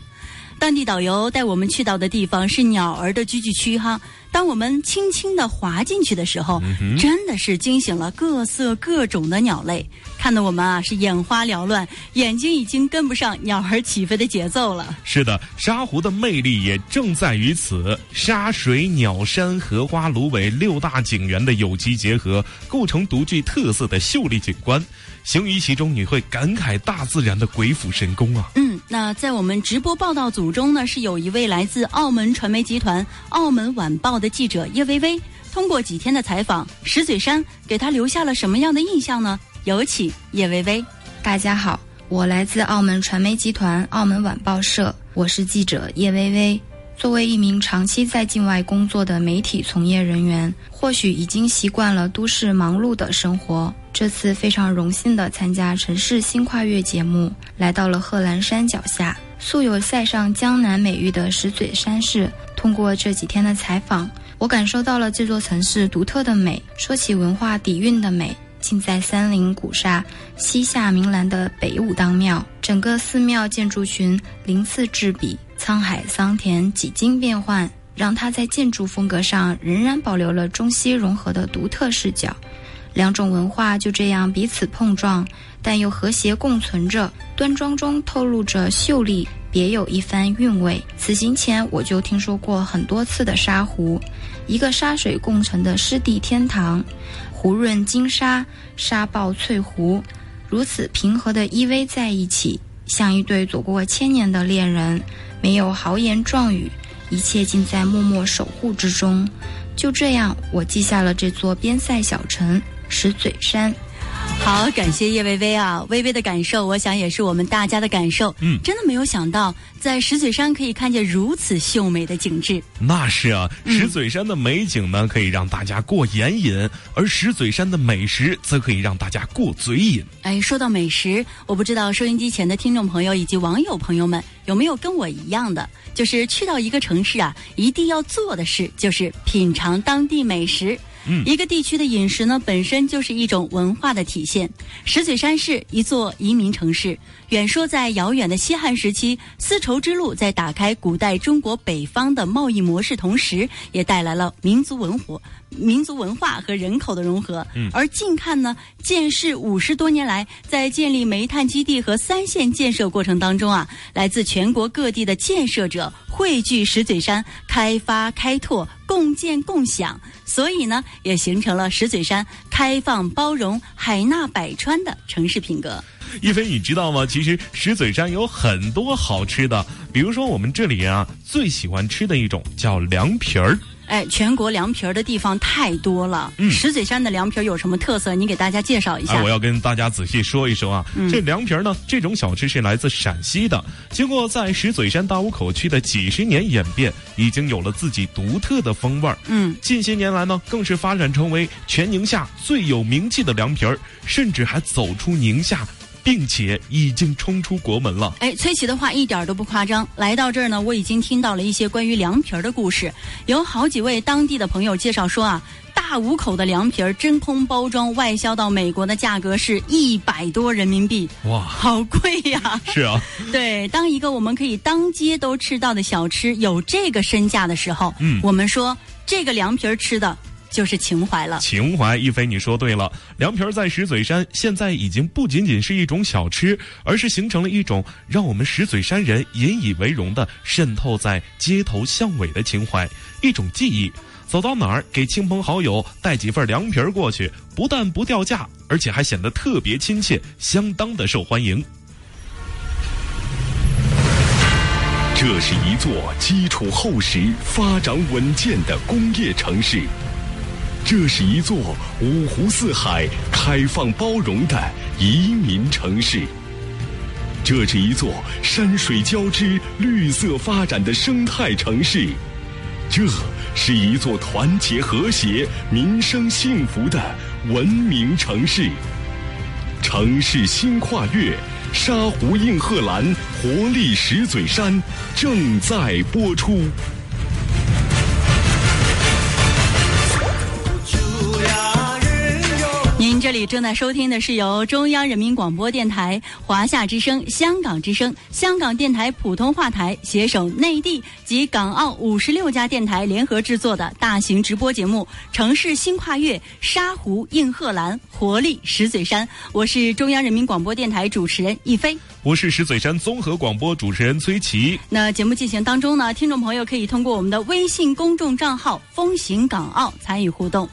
[0.59, 3.99] 当地导游带我们去到的地方是鸟儿的聚居区哈。
[4.31, 6.61] 当我们轻轻的滑进去的时候，
[6.97, 9.87] 真的是惊醒了各色各种的鸟类，
[10.17, 14.95] 看得我们啊是眼花缭乱，眼睛已经跟不上鸟儿起飞的节奏了。
[15.03, 24.83] 是的，沙湖的魅力也正在于此，沙水、鸟山、荷花、芦苇六大景园的有机结合，构成独具特色的秀丽景观。
[25.29, 28.49] 行于其中，你会感慨大自然的鬼斧神工啊！
[28.55, 35.21] 嗯，那在我们直播报道组中呢，是有一位来自澳门传媒集团《澳门晚报》的记者叶薇薇。
[35.53, 39.39] 通过几天的采访，石嘴山给他留下了什么样的印象呢？
[39.65, 40.83] 有请叶薇薇。
[41.21, 46.61] 大家好，我来自澳门传媒集团《澳门晚报》社，我是记者叶薇薇。
[46.99, 53.73] 作为一名长期在境外工作的媒体从业人员，或许已经习惯了都市忙碌的生活。
[53.93, 62.29] 这次非常荣幸地参加《城市新跨越》节目，来到了贺兰山脚下，素有“塞上江南”美誉的石嘴山市。
[62.57, 66.61] 通过这几天的采访，我感受到了这座城市独特的美。
[66.77, 70.03] 说起文化底蕴的美，尽在三林古刹
[70.35, 72.45] 西夏明兰的北武当庙。
[72.61, 75.39] 整个寺庙建筑群鳞次栉比。
[75.59, 82.35] 沧海桑田，几经变换，让它在建筑风格上仍然保留了中西融合的独特视角。
[82.93, 85.27] 两种文化就这样彼此碰撞，
[85.61, 87.11] 但又和谐共存着。
[87.35, 90.81] 端庄中透露着秀丽，别有一番韵味。
[90.97, 94.01] 此行前我就听说过很多次的沙湖，
[94.47, 96.83] 一个沙水共成的湿地天堂，
[97.31, 98.43] 湖润金沙，
[98.75, 100.03] 沙抱翠湖，
[100.49, 105.01] 如此平和的依偎在一起，像一对走过千年的恋人。
[105.41, 106.69] 没有豪言壮语，
[107.09, 109.25] 一切尽在默默守护之中。
[109.77, 113.73] 就这样，我记下了这座边塞小城石嘴山。
[114.41, 118.33] 好，感谢叶薇薇啊，薇薇的感受，我想也是我们大家的感受。
[118.39, 122.61] 嗯，真的没有想到，在石嘴山可以看见如此秀美的景致。
[122.79, 130.03] 那是啊，石嘴山的美景呢，可以让大家过眼瘾；而石嘴山的美食，则可以让大家过嘴瘾。
[130.23, 140.79] 哎，说到美食，我不知道收音机前的听众朋友以及网友朋友们有没有跟我一样的，就是去到一个城市啊，一定要做的事就是品尝当地美食。
[141.25, 144.49] 一个地区的饮食呢，本身就是一种文化的体现。
[144.85, 146.97] 石嘴山是一座移民城市。
[147.29, 157.45] 远说在遥远的西汉时期，丝绸之路在打开古代中国北方的贸易模式同时，也带来了民族文化、民族文化和人口的融合。
[157.71, 175.83] 而近看呢，建市五十多年来，在建立煤炭基地和三线建设过程当中啊，来自全国各地的建设者汇聚石嘴山，开发开拓，共建共享，所以呢，也形成了石嘴山开放包容、海纳百川的城市品格。
[176.21, 177.05] 一菲，你知道吗？
[177.05, 183.57] 其实石嘴山有很多好吃的，比如说我们这里啊最喜欢吃的一种叫凉皮儿。
[183.89, 186.31] 哎，全国凉皮儿的地方太多了。
[186.37, 188.13] 嗯，石嘴山的凉皮儿有什么特色？
[188.13, 189.21] 你给大家介绍一下。
[189.23, 190.85] 我要跟大家仔细说一说啊。
[191.11, 199.17] 这凉皮儿呢，这种小吃是来自陕西的，经过在石嘴山大沽口区的几十年演变，已经有了自己独特的风味儿。
[199.27, 205.67] 嗯，近些年来呢，更是发展成为全宁夏最有名气的凉皮儿，甚至还走出宁夏。
[206.09, 208.15] 并且已经冲出国门了。
[208.19, 209.87] 哎，崔琦的话一点都不夸张。
[209.95, 212.91] 来到这儿呢，我已经听到了一些关于凉皮儿的故事。
[213.27, 215.39] 有好几位当地的朋友介绍说啊，
[215.75, 221.07] 大五口的凉皮儿真空包装外销到美国的价格是一百多人民币。
[221.25, 222.59] 哇，好贵呀！
[222.73, 222.99] 是啊，
[223.31, 230.17] 对，当一个我们可以当街都吃到的小吃有这个身价的时候，嗯，我们说这个凉皮儿吃的。
[230.49, 231.39] 就是情怀了。
[231.39, 232.91] 情怀，一飞，你说对了。
[233.17, 242.89] 凉皮儿在石嘴山现在已经不仅仅是一种小吃，而是形成了一种让我们石嘴山人引以为荣的渗透在街头巷尾的情怀，
[243.21, 243.91] 一种记忆。
[244.27, 251.63] 走到哪儿，给亲朋好友带几份凉皮儿过去，不但不掉价，而且还显得特别亲切，相当的受欢迎。
[255.15, 259.81] 这是一座基础厚实、发展稳健的工业城市。
[260.85, 264.59] 这是一座五湖四海、开放包容的
[264.97, 266.21] 移民城市。
[267.43, 272.07] 这是一座山水交织、绿色发展的生态城市。
[272.89, 273.03] 这
[273.53, 276.99] 是一座团结和谐、民生幸福的
[277.49, 278.69] 文明城市。
[279.81, 281.35] 城市新跨越，
[281.71, 283.03] 沙湖映贺兰，
[283.41, 284.81] 活力石嘴山，
[285.15, 286.63] 正在播出。
[293.19, 305.05] 您这里正在收听的是由中央人民广播电台、华夏之声、香港之声、香港电台普通话台携手内地及港澳五十六家电台联合制作的大型直播节目
[305.35, 309.27] 《城市新跨越：沙湖映贺兰，活力石嘴山》。
[309.51, 314.79] 我是中央人民广播电台主持人易飞，我是石嘴山综合广播主持人崔琦。
[314.87, 320.69] 那节目进行当中呢，听众朋友可以通过我们的微信公众账号“风行港澳”参与互动。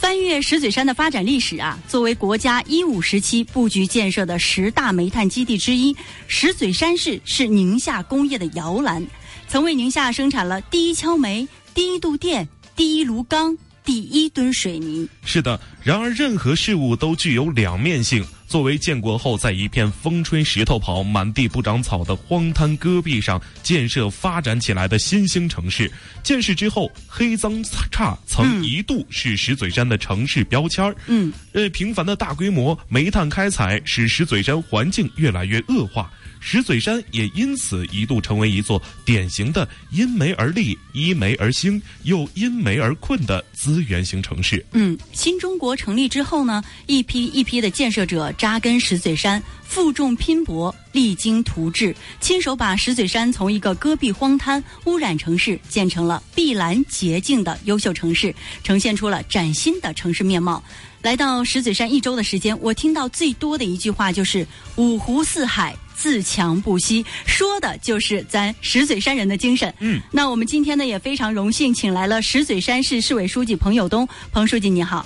[0.00, 5.94] 翻越石嘴山的发展历史啊，作为国家一五时期布局建设的十大煤炭基地之一，
[6.28, 9.04] 石嘴山市是宁夏工业的摇篮，
[9.48, 15.08] 曾为宁夏生产了第一锹煤、第一度电、第一炉钢、第一吨水泥。
[15.24, 18.24] 是的，然而任何事物都具有两面性。
[18.48, 25.92] 作为建国后在一片风吹石头跑、满地不长草的荒滩戈壁上建设发展起来的新兴城市，
[26.22, 30.96] 建市之后，黑脏差曾一度是石嘴山的城市标签儿。
[31.08, 36.10] 嗯，呃，频繁的大规模煤炭开采使石嘴山环境越来越恶化。
[36.40, 44.64] 石嘴山也因此一度成为一座典型的因煤而立、依煤而兴又因煤而困的资源型城市。
[44.72, 60.62] 嗯，新中国成立之后呢，一批一批的建设者扎根石嘴山，负重拼搏，励精图治，亲手把石嘴山从一个戈壁荒滩、污染城市建成了碧蓝洁净的优秀城市，呈现出了崭新的城市面貌。
[61.02, 64.46] 来到石嘴山一周的时间，我听到最多的一句话就是
[64.76, 65.76] “五湖四海”。
[65.98, 69.74] 自强不息，说的就是咱石嘴山人的精神。
[69.80, 74.08] 嗯，那我们今天呢也非常荣幸，请来了石嘴山市市委书记彭友东。
[74.30, 75.04] 彭书记你好，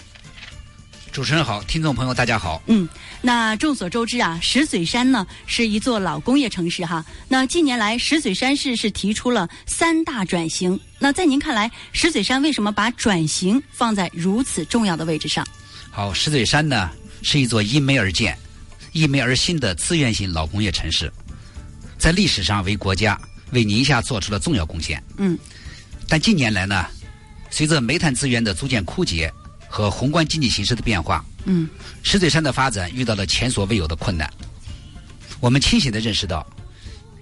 [1.11, 2.61] 主持人好，听众朋友大家好。
[2.66, 2.86] 嗯，
[3.22, 7.03] 那众所周知啊，石嘴山呢是一座老工业城市哈。
[7.26, 10.78] 那近年来，石嘴山市是提出了三大转型。
[10.99, 15.43] 那在您看来，石嘴山为什么把转型放在如此重要的位置上？
[15.93, 16.90] 好，石嘴山呢
[17.22, 18.36] 是一座因煤而建。
[18.93, 21.11] 因煤而兴的资源型老工业城市，
[21.97, 23.18] 在历史上为国家、
[23.53, 25.03] 为宁夏做出了重要贡献。
[25.16, 25.38] 嗯，
[26.09, 26.86] 但近年来呢，
[27.49, 29.32] 随着煤炭资源的逐渐枯竭
[29.66, 31.66] 和宏观经济形势的变化，嗯，
[32.03, 34.30] 石嘴山的发展遇到了前所未有的困难。
[35.40, 36.47] 我们清醒地认识到，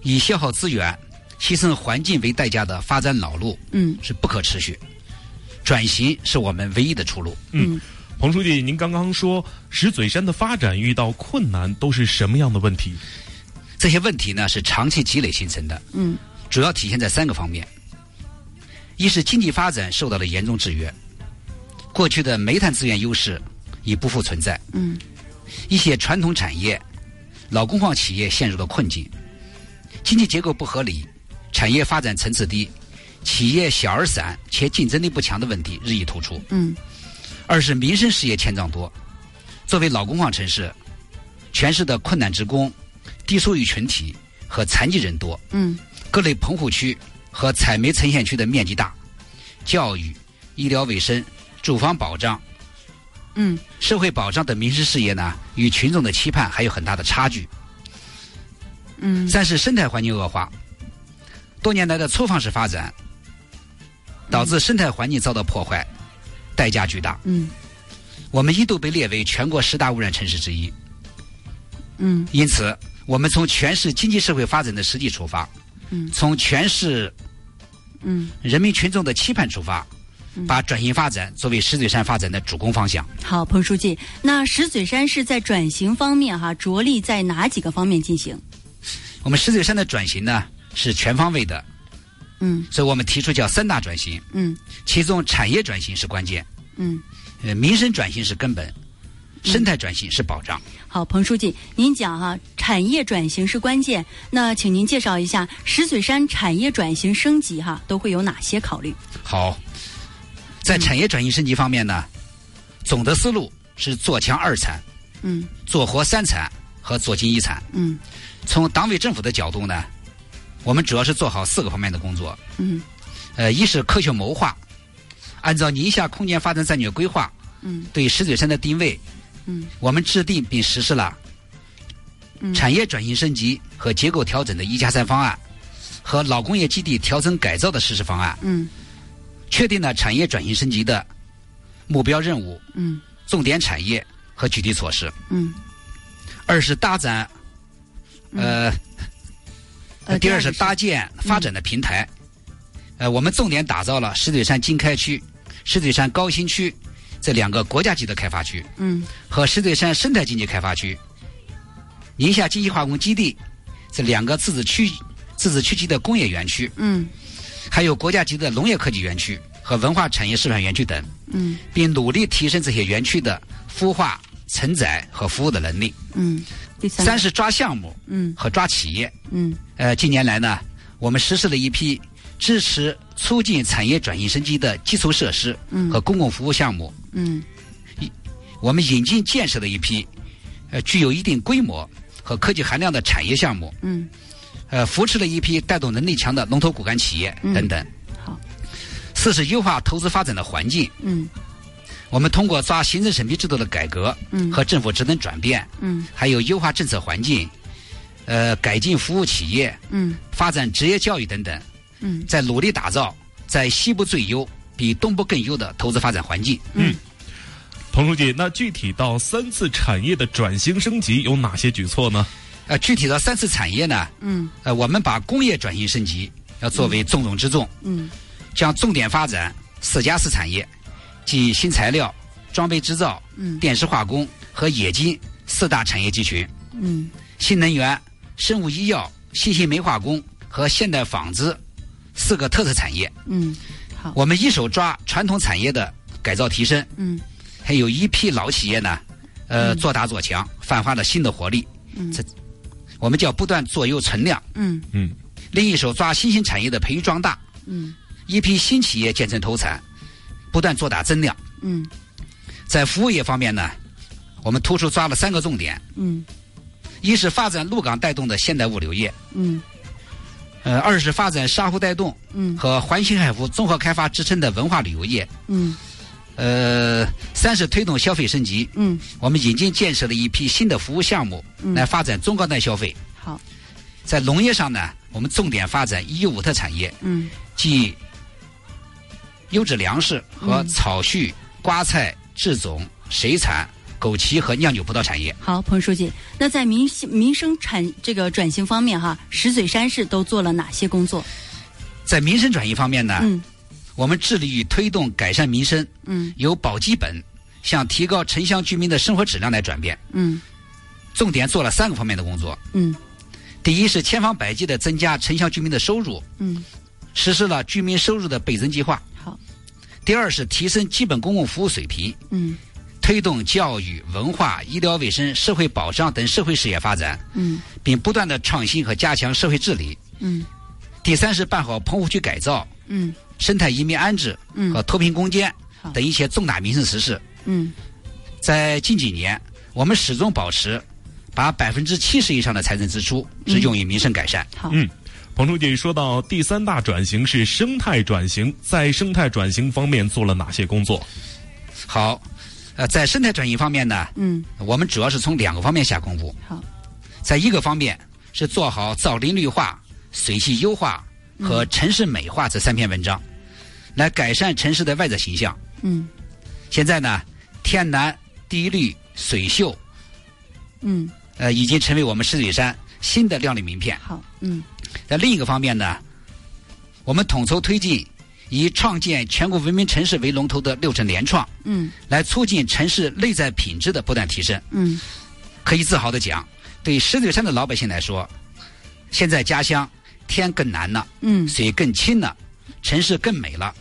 [0.02, 0.92] 以消耗资源、
[1.38, 4.76] 牺牲环境为代价的发展老路，嗯，是不可持续。
[5.62, 7.36] 转型是我们唯一的出路。
[7.52, 7.80] 嗯。
[8.20, 12.92] 彭书记，您刚刚说石嘴山的发展遇到困难，都是什么样的问题？
[13.78, 16.18] 这些问题呢是长期积累形成的，嗯，
[16.50, 17.66] 主要体现在三个方面：
[18.98, 20.92] 一是经济发展受到了严重制约，
[21.94, 23.40] 过去的煤炭资源优势
[23.84, 24.98] 已不复存在，嗯，
[25.70, 26.78] 一些传统产业、
[27.48, 29.08] 老工矿企业陷入了困境，
[30.04, 31.06] 经济结构不合理，
[31.52, 32.70] 产业发展层次低，
[33.24, 36.76] 企业小而散且竞争力不强的问题日益突出，嗯。
[37.50, 38.90] 二是民生事业欠账多，
[39.66, 40.72] 作为老工矿城市，
[41.52, 42.72] 全市的困难职工、
[43.26, 44.14] 低收入群体
[44.46, 45.38] 和残疾人多。
[45.50, 45.76] 嗯，
[46.12, 46.96] 各类棚户区
[47.32, 48.94] 和采煤沉陷区的面积大，
[49.64, 50.14] 教育、
[50.54, 51.24] 医疗卫生、
[51.60, 52.40] 住房保障、
[53.34, 57.48] 嗯，社会保障等民生事业呢，与群众的期盼还有很大的差距。
[58.98, 60.48] 嗯，三是生态环境恶化，
[61.60, 62.94] 多年来的粗放式发展，
[64.30, 65.84] 导致生态环境遭到破坏。
[66.60, 67.18] 代价巨大。
[67.24, 67.48] 嗯，
[68.30, 70.70] 我们一度被列为全国十大污染城市之一。
[71.96, 75.48] 嗯，因此，我们从全市经济社会发展的实际出发，
[75.88, 77.10] 嗯，从全市
[78.02, 79.86] 嗯人民群众的期盼出发，
[80.46, 83.08] 把转型发展作为石嘴山发展的主攻方向。
[83.24, 88.38] 好，彭书记，那石嘴山是在转型方面哈着力在哪几个方面进行？
[89.22, 90.44] 我们石嘴山的转型呢
[90.74, 91.64] 是全方位的。
[92.42, 94.18] 嗯，所以我们提出叫三大转型。
[94.32, 94.56] 嗯，
[94.86, 96.42] 其中产业转型是关键。
[96.82, 96.98] 嗯，
[97.42, 98.72] 呃，民生转型是根本，
[99.44, 100.58] 生态转型是保障。
[100.88, 104.04] 好，彭书记，您讲哈，产业转型是关键。
[104.30, 108.94] 那请您介绍一下石嘴山产业转型升级哈都会有哪些考虑？
[109.22, 109.58] 好，
[110.62, 112.02] 在产业转型升级方面呢，
[112.82, 114.80] 总的思路是做强二产，
[115.20, 116.50] 嗯，做活三产
[116.80, 117.62] 和做精一产。
[117.72, 117.98] 嗯，
[118.46, 119.84] 从党委政府的角度呢。
[120.62, 122.38] 我们主要是做好四个方面的工作。
[122.58, 122.82] 嗯，
[123.34, 124.54] 呃，一是科学谋划，
[125.40, 127.32] 按照宁夏空间发展战略规划，
[127.62, 128.98] 嗯，对石嘴山的定位，
[129.46, 131.16] 嗯，我们制定并实施了
[132.54, 135.38] 产业转型升级和结构调整的一加三方案，
[136.02, 138.38] 和老工业基地调整改造的实施方案。
[138.42, 138.68] 嗯，
[139.50, 141.04] 确定了产业转型升级的
[141.86, 142.60] 目标任务。
[142.74, 145.12] 嗯，重点产业和具体措施。
[145.28, 145.52] 嗯，
[146.46, 147.28] 二是搭展，
[148.34, 148.72] 呃。
[150.06, 152.08] 呃，第二是搭建发展的平台，
[152.96, 155.22] 呃，我们重点打造了石嘴山经开区、
[155.70, 156.74] 石嘴山高新区
[157.20, 160.98] 这两个国家级的开发区，嗯，和石嘴山生态经济开发区、
[162.16, 163.36] 宁夏精细化工基地
[163.92, 164.90] 这两个自治区
[165.36, 167.06] 自治区级的工业园区，嗯，
[167.70, 173.40] 还有国家级的农业科技园区和文化产业示范园区等，嗯，并努力提升这些园区的
[173.72, 175.94] 孵化、承载和服务的能力。
[176.14, 176.44] 嗯，
[176.80, 178.34] 第三三是抓项目，嗯。
[178.36, 179.12] 和抓企业。
[179.30, 179.56] 嗯。
[179.76, 180.58] 呃，近年来呢，
[180.98, 182.00] 我们实施了一批
[182.40, 186.92] 支持促进产业转型升级的基础设施嗯和公共服务项目。
[187.12, 187.42] 嗯
[188.60, 190.06] 我们引进建设了一批
[190.70, 191.88] 呃具有一定规模
[192.22, 194.08] 和科技含量的产业项目，嗯
[194.68, 197.86] 呃，扶持了一批带动能力强的龙头骨干企业嗯等等。
[198.24, 198.38] 好。
[199.14, 200.90] 四是优化投资发展的环境。
[201.02, 201.28] 嗯
[202.08, 207.48] 我们通过抓行政审批制度的改革嗯和政府职能转变，嗯还有优化政策环境，
[208.26, 211.60] 呃，改进服务企业，嗯发展职业教育等等，
[212.00, 212.24] 嗯。
[212.26, 213.14] 在努力打造
[213.46, 216.58] 在西部最优、比东部更优的投资发展环境。
[216.74, 216.94] 嗯，
[217.92, 222.26] 彭书记，那具体到三次产业的转型升级有哪些举措呢？
[222.66, 224.48] 呃，具体到三次产业呢，嗯。
[224.62, 226.30] 呃，我们把工业转型升级
[226.60, 228.08] 要作为重中之重，嗯。
[228.54, 230.66] 将重点发展四加四产业，
[231.24, 232.14] 即新材料、
[232.52, 233.58] 装备制造、嗯。
[233.58, 236.46] 电石化工和冶金四大产业集群。
[236.72, 237.10] 嗯。
[237.38, 238.00] 新能源、
[238.36, 241.56] 生物医药、新型煤化工和现代纺织
[242.20, 243.10] 四个特色产业。
[243.24, 243.56] 嗯，
[243.96, 245.92] 好，我们一手抓传统产业的
[246.22, 247.18] 改造提升，嗯。
[247.62, 248.98] 还有一批老企业呢，
[249.48, 251.66] 呃，做大做强，焕发了新的活力。
[251.96, 252.12] 嗯。
[252.12, 252.22] 这
[252.98, 254.40] 我们叫不断做优存量。
[254.54, 254.82] 嗯。
[254.92, 255.10] 嗯，
[255.50, 257.94] 另一手抓新兴产业的培育壮大，嗯。
[258.26, 259.82] 一批新企业建成投产，
[260.52, 261.34] 不断做大增量。
[261.62, 261.84] 嗯。
[262.66, 263.70] 在服务业方面呢，
[264.44, 266.24] 我们突出抓了三个重点：嗯。
[267.00, 269.62] 一是发展陆港带动的现代物流业，嗯
[270.62, 272.56] 呃，二是发展沙湖带动嗯。
[272.56, 275.76] 和环形海湖综合开发支撑的文化旅游业，嗯。
[276.36, 278.68] 呃，三是推动消费升级。
[278.74, 281.74] 嗯，我们引进建设了一批新的服务项目，嗯。
[281.74, 282.94] 来发展中高端消费。
[283.18, 283.38] 好，
[284.04, 287.28] 在农业上呢，我们重点发展一优五特产业，嗯。
[287.56, 287.94] 即
[289.50, 290.68] 优质粮食和嗯。
[290.68, 293.68] 草畜、瓜菜、制种、水产、
[294.00, 295.36] 枸杞和酿酒葡萄产业。
[295.38, 301.22] 好，彭书记，那在民民生产这个转型方面哈，石嘴山市都做了哪些工作？
[302.04, 303.40] 在民生转移方面呢，嗯
[303.94, 307.22] 我们致力于推动改善民生，嗯由保基本
[307.62, 309.96] 向提高城乡居民的生活质量来转变。
[310.12, 310.40] 嗯
[311.12, 312.58] 重点做了三个方面的工作。
[312.72, 312.94] 嗯
[313.62, 316.64] 第一是千方百计的增加城乡居民的收入，嗯，
[317.12, 319.02] 实施了居民收入的倍增计划。
[319.14, 319.38] 好。
[320.02, 322.56] 第二是提升基本公共服务水平，嗯
[323.00, 327.60] 推动教育、文化、医疗卫生、社会保障等社会事业发展，嗯。
[327.82, 329.96] 并不断的创新和加强社会治理。
[330.18, 330.44] 嗯。
[331.02, 333.14] 第三是办好棚户区改造、嗯。
[333.38, 334.72] 生态移民安置嗯。
[334.72, 335.52] 和脱贫攻坚
[335.92, 337.20] 等一些重大民生实事。
[337.46, 337.72] 嗯。
[338.40, 339.40] 在近几年，
[339.72, 340.80] 我们始终保持
[341.34, 344.46] 把百分之七十以上的财政支出是用于民生改善。
[344.56, 344.70] 好。
[344.72, 344.88] 嗯，
[345.34, 351.04] 彭书记说到第三大转型是生态转型，在生态转型方面做了哪些工作？
[351.86, 352.20] 好，
[352.80, 356.34] 呃，在生态转型方面呢，嗯我们主要是从两个方面下功夫。
[356.48, 356.64] 好，
[357.20, 357.98] 在一个方面
[358.32, 359.78] 是做好造林绿化、
[360.12, 361.04] 水系优化
[361.42, 363.20] 和城市美化这三篇文章，
[363.94, 365.54] 来改善城市的外在形象。
[365.82, 366.08] 嗯
[366.70, 367.20] 现在呢，
[367.62, 368.18] 天蓝、
[368.48, 369.76] 地绿、水秀，
[370.80, 371.06] 嗯
[371.36, 373.98] 呃，已经成为我们石嘴山新的亮丽名片。
[374.00, 374.64] 好嗯
[375.06, 375.98] 在另一个方面呢，
[377.04, 378.06] 我们统筹推进
[378.50, 384.60] 以创建全国文明城市为龙头的六城联创，嗯来促进城市内在品质的不断提升。
[384.70, 385.00] 嗯
[385.64, 386.46] 可以自豪的讲，
[386.82, 388.28] 对石嘴山的老百姓来说，
[389.10, 389.88] 现在家乡
[390.26, 392.36] 天更蓝了，嗯水更清了，
[392.82, 393.72] 城市更美了，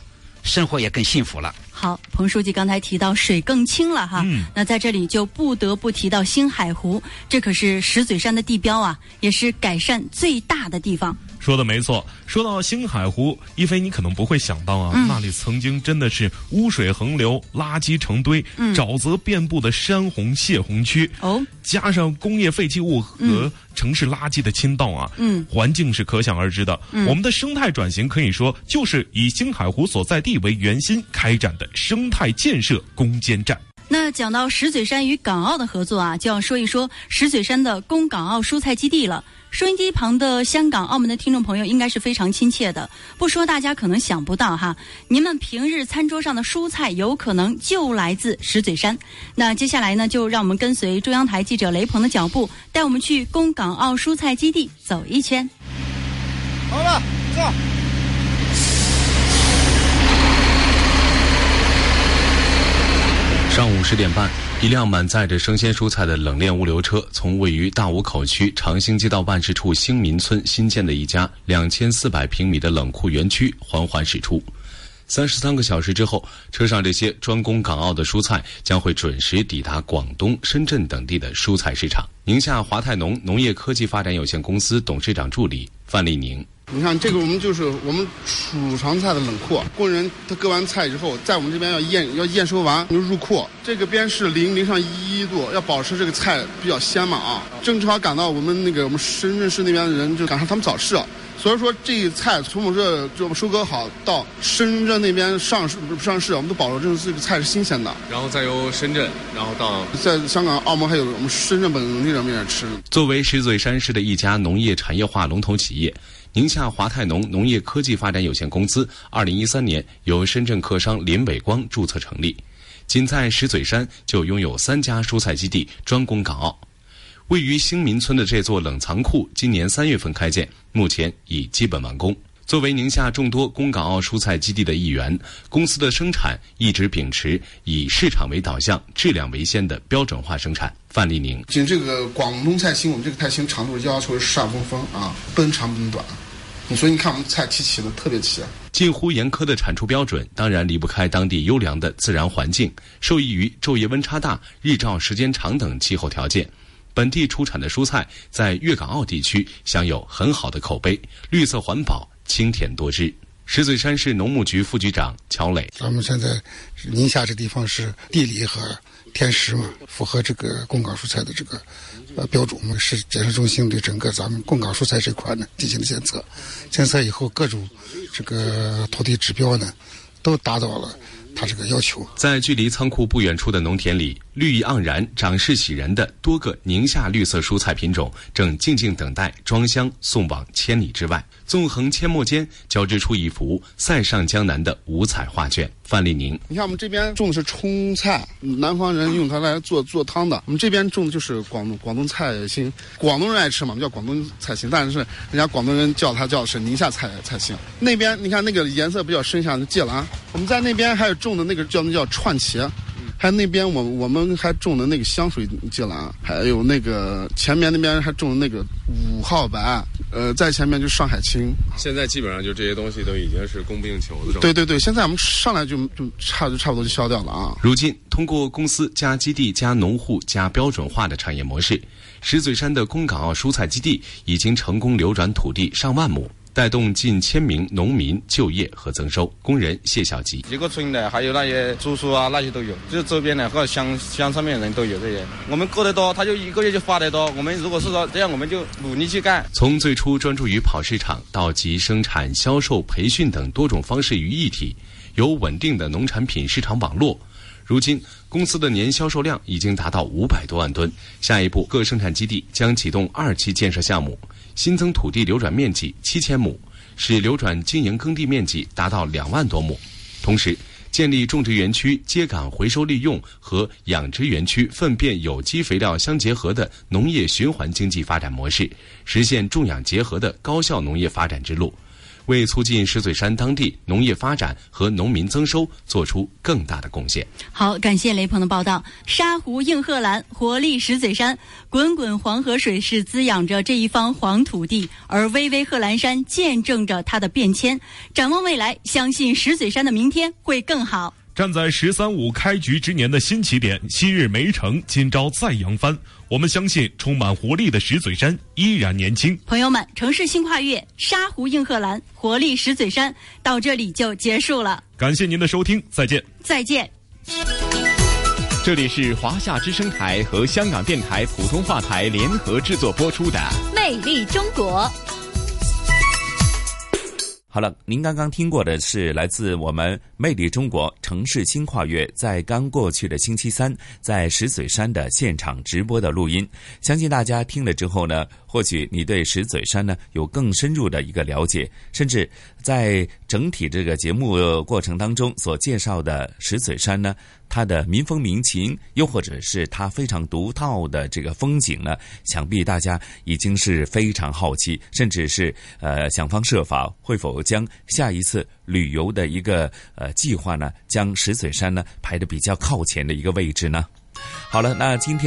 [0.43, 1.53] 生活也更幸福了。
[1.79, 11.15] 好，彭书记刚才提到水更清了哈，嗯那在这里就不得不提到星海湖，这可是石嘴山的地标啊，也是改善最大的地方。
[11.39, 12.05] 说的没错。
[12.27, 21.09] 说到星海湖，一飞你可能不会想到啊，嗯那里曾经真的是污水横流、垃圾成堆、嗯沼泽遍布的山洪泄洪区。
[21.21, 26.77] 哦，加上工业废弃物和城市垃圾的倾倒啊，嗯环境是可想而知的。
[26.91, 33.59] 嗯我们的生态转型可以说就是以星海湖所在地为圆心开展的生态建设攻坚战。
[33.91, 39.23] 那讲到石嘴山与港澳的合作啊，就要说一说石嘴山的供港澳蔬菜基地了。
[39.49, 48.95] 收音机旁的香港、澳门的听众朋友应该是非常亲切的，不说大家可能想不到哈，您们平日餐桌上的蔬菜有可能就来自石嘴山。
[49.33, 55.49] 那接下来呢，就让我们跟随中央台记者雷鹏的脚步，带我们去供港澳蔬菜基地走一圈。
[56.69, 57.01] 好了，
[57.35, 57.88] 走。
[63.49, 64.29] 上午十点半，
[64.61, 74.41] 一辆满载着生鲜蔬菜的冷链物流车从位于大武口区长兴街道办事处兴民村新建的一家两千四百平米的冷库园区缓缓驶出。
[75.07, 82.07] 三十三个小时之后，车上这些专供港澳的蔬菜将会准时抵达广东、深圳等地的蔬菜市场。
[82.23, 86.45] 宁夏华泰农农业科技发展有限公司董事长助理范丽宁。
[86.71, 93.43] 你看，这个我们就是我们储藏菜的冷库，工人他割完菜之后，在我们这边要验要验收完就入库。
[93.63, 97.43] 这个边是零零上一度，要保持这个菜比较鲜嘛啊。
[97.63, 100.95] 正好赶到我们那个我们深圳市那边的人就赶上他们早市，
[101.41, 107.91] 所以说这菜从我们这就收割好到深圳那边上市上市，我们都保证这个菜是新鲜的。
[108.11, 112.67] 然后再由深圳，然后到在香港、澳门还有我们深圳本地人面吃。
[112.91, 115.91] 作为石嘴山市的一家农业产业化龙头企业。
[116.39, 122.33] 宁夏华泰农农业科技发展有限公司，二零一三年由深圳客商林伟光注册成立，
[122.87, 126.57] 仅在石嘴山就拥有三家蔬菜基地，专供港澳。
[127.27, 132.15] 位于兴民村的这座冷藏库，今年三月份开建，目前已基本完工。
[132.45, 135.19] 作为宁夏众多供港澳蔬菜基地的一员，
[135.49, 140.73] 公司的生产一直秉持以市场为导向、质量为先的标准化生产。
[140.87, 146.03] 范丽宁，仅这个广东菜心，我们这个菜心长度要求是十二公分啊，不能长不能短。
[146.75, 148.41] 所以你看，我们菜齐齐的，特别齐。
[148.71, 156.49] 近乎严苛的产出标准，当然离不开当地优良的自然环境，受益于昼夜温差大、日照时间长等气候条件。
[156.93, 160.99] 本地出产的蔬菜在粤港澳地区享有很好的口碑，
[161.29, 162.09] 绿色环保。
[162.25, 163.11] 清甜多汁。
[163.47, 166.39] 石嘴山市农牧局副局长乔磊，咱们现在
[166.91, 168.61] 宁夏这地方是地理和
[169.15, 171.59] 天时嘛，符合这个供港蔬菜的这个
[172.27, 172.59] 标准。
[172.61, 176.23] 我们是检测中心对整个咱们供港蔬菜这块呢进行了检测，
[176.69, 177.69] 检测以后各种
[178.13, 179.73] 这个土地指标呢
[180.21, 180.97] 都达到了。
[181.35, 191.21] 它这个要求，在距离仓库不远处的农田里，绿意盎然、长势喜人的多个宁夏绿色蔬菜品种，正静静等待装箱送往千里之外。
[191.45, 195.69] 纵横阡陌间，交织出一幅塞上江南的五彩画卷。
[195.83, 200.41] 范丽宁，你看我们这边种的是葱菜，南方人用它来做做汤的。
[200.45, 207.55] 我们这边种的就是广东广东菜心，广东人爱吃嘛，我们叫广东菜心，但是人家广东人叫它叫是宁夏菜菜心。
[207.79, 210.07] 那边你看那个颜色比较深，像芥蓝。
[210.31, 212.69] 我们在那边还有种的那个叫那叫串茄。
[213.21, 221.53] 还有那边我我们还种的那个香水芥兰，还有那个前面那边还种的那个五号白，呃，在前面就上海青。
[221.75, 224.39] 现在基本上就这些东西都已经是供不应求的状态。
[224.39, 227.57] 对对对，现在我们上来就就差就差不多就销掉了啊。
[227.61, 231.81] 如今通过公司加基地加农户加标准化的产业模式，
[232.21, 236.31] 石嘴山的公港澳蔬菜基地已经成功流转土地上万亩。
[236.53, 239.25] 带动近千名农民就业和增收。
[239.41, 245.25] 工人谢小吉，一个村的还有那些住宿啊，那些都有，就是周边的和乡乡上面人都有这些。
[245.49, 247.31] 我们割得多，他就一个月就发得多。
[247.37, 249.45] 我们如果是说这样，我们就努力去干。
[249.53, 254.75] 从最初专注于跑市场，到集生产、销售、培训等多种方式于一体，
[255.15, 257.19] 有稳定的农产品市场网络。
[257.63, 260.91] 如今，公司的年销售量已经达到五百多万吨。
[261.21, 264.17] 下一步，各生产基地将启动二期建设项目。
[264.59, 266.59] 新增土地流转面积七千亩，
[266.97, 269.79] 使流转经营耕地面积达到两万多亩。
[270.21, 270.53] 同时，
[270.91, 278.69] 建立种植园区秸秆回收利用和养殖园区粪便有机肥料相结合的农业循环经济发展模式，
[279.05, 281.73] 实现种养结合的高效农业发展之路。
[282.29, 287.25] 为促进石嘴山当地农业发展和农民增收做出更大的贡献。
[287.51, 288.83] 好，感谢雷鹏的报道。
[289.07, 291.37] 沙湖映贺兰，活力石嘴山，
[291.69, 297.79] 滚滚黄河水是滋养着这一方黄土地，而巍巍贺兰山见证着它的变迁。
[298.13, 301.11] 展望未来，相信石嘴山的明天会更好。
[301.39, 305.97] 站在“十三五”开局之年的新起点，昔日没成，今朝再扬帆。
[306.27, 309.39] 我们相信，充满活力的石嘴山依然年轻。
[309.45, 314.83] 朋友们，城市新跨越，沙湖映贺兰，活力石嘴山，到这里就结束了。
[314.97, 316.21] 感谢您的收听，再见。
[316.43, 316.91] 再见。
[318.65, 323.39] 这里是华夏之声台和香港电台普通话台联合制作播出的
[323.73, 324.91] 《魅力中国》。
[327.51, 336.47] 好了，您刚刚听过的是来自我们《魅力中国城市新跨越》在刚过去的星期三在石嘴山的现场直播的录音。
[336.79, 342.27] 相信大家听了之后呢，或许你对石嘴山呢有更深入的一个了解，甚至
[342.63, 347.15] 在整体这个节目过程当中所介绍的石嘴山呢，
[347.47, 363.85] 它的民风民情，又或者是它非常独到的这个风景呢，想必大家已经是非常好奇，甚至是呃想方设法，会否将下一次旅游的一个呃计划呢，将石嘴山呢排的比较靠前的一个位置呢？
[364.49, 365.17] 好了，那今天。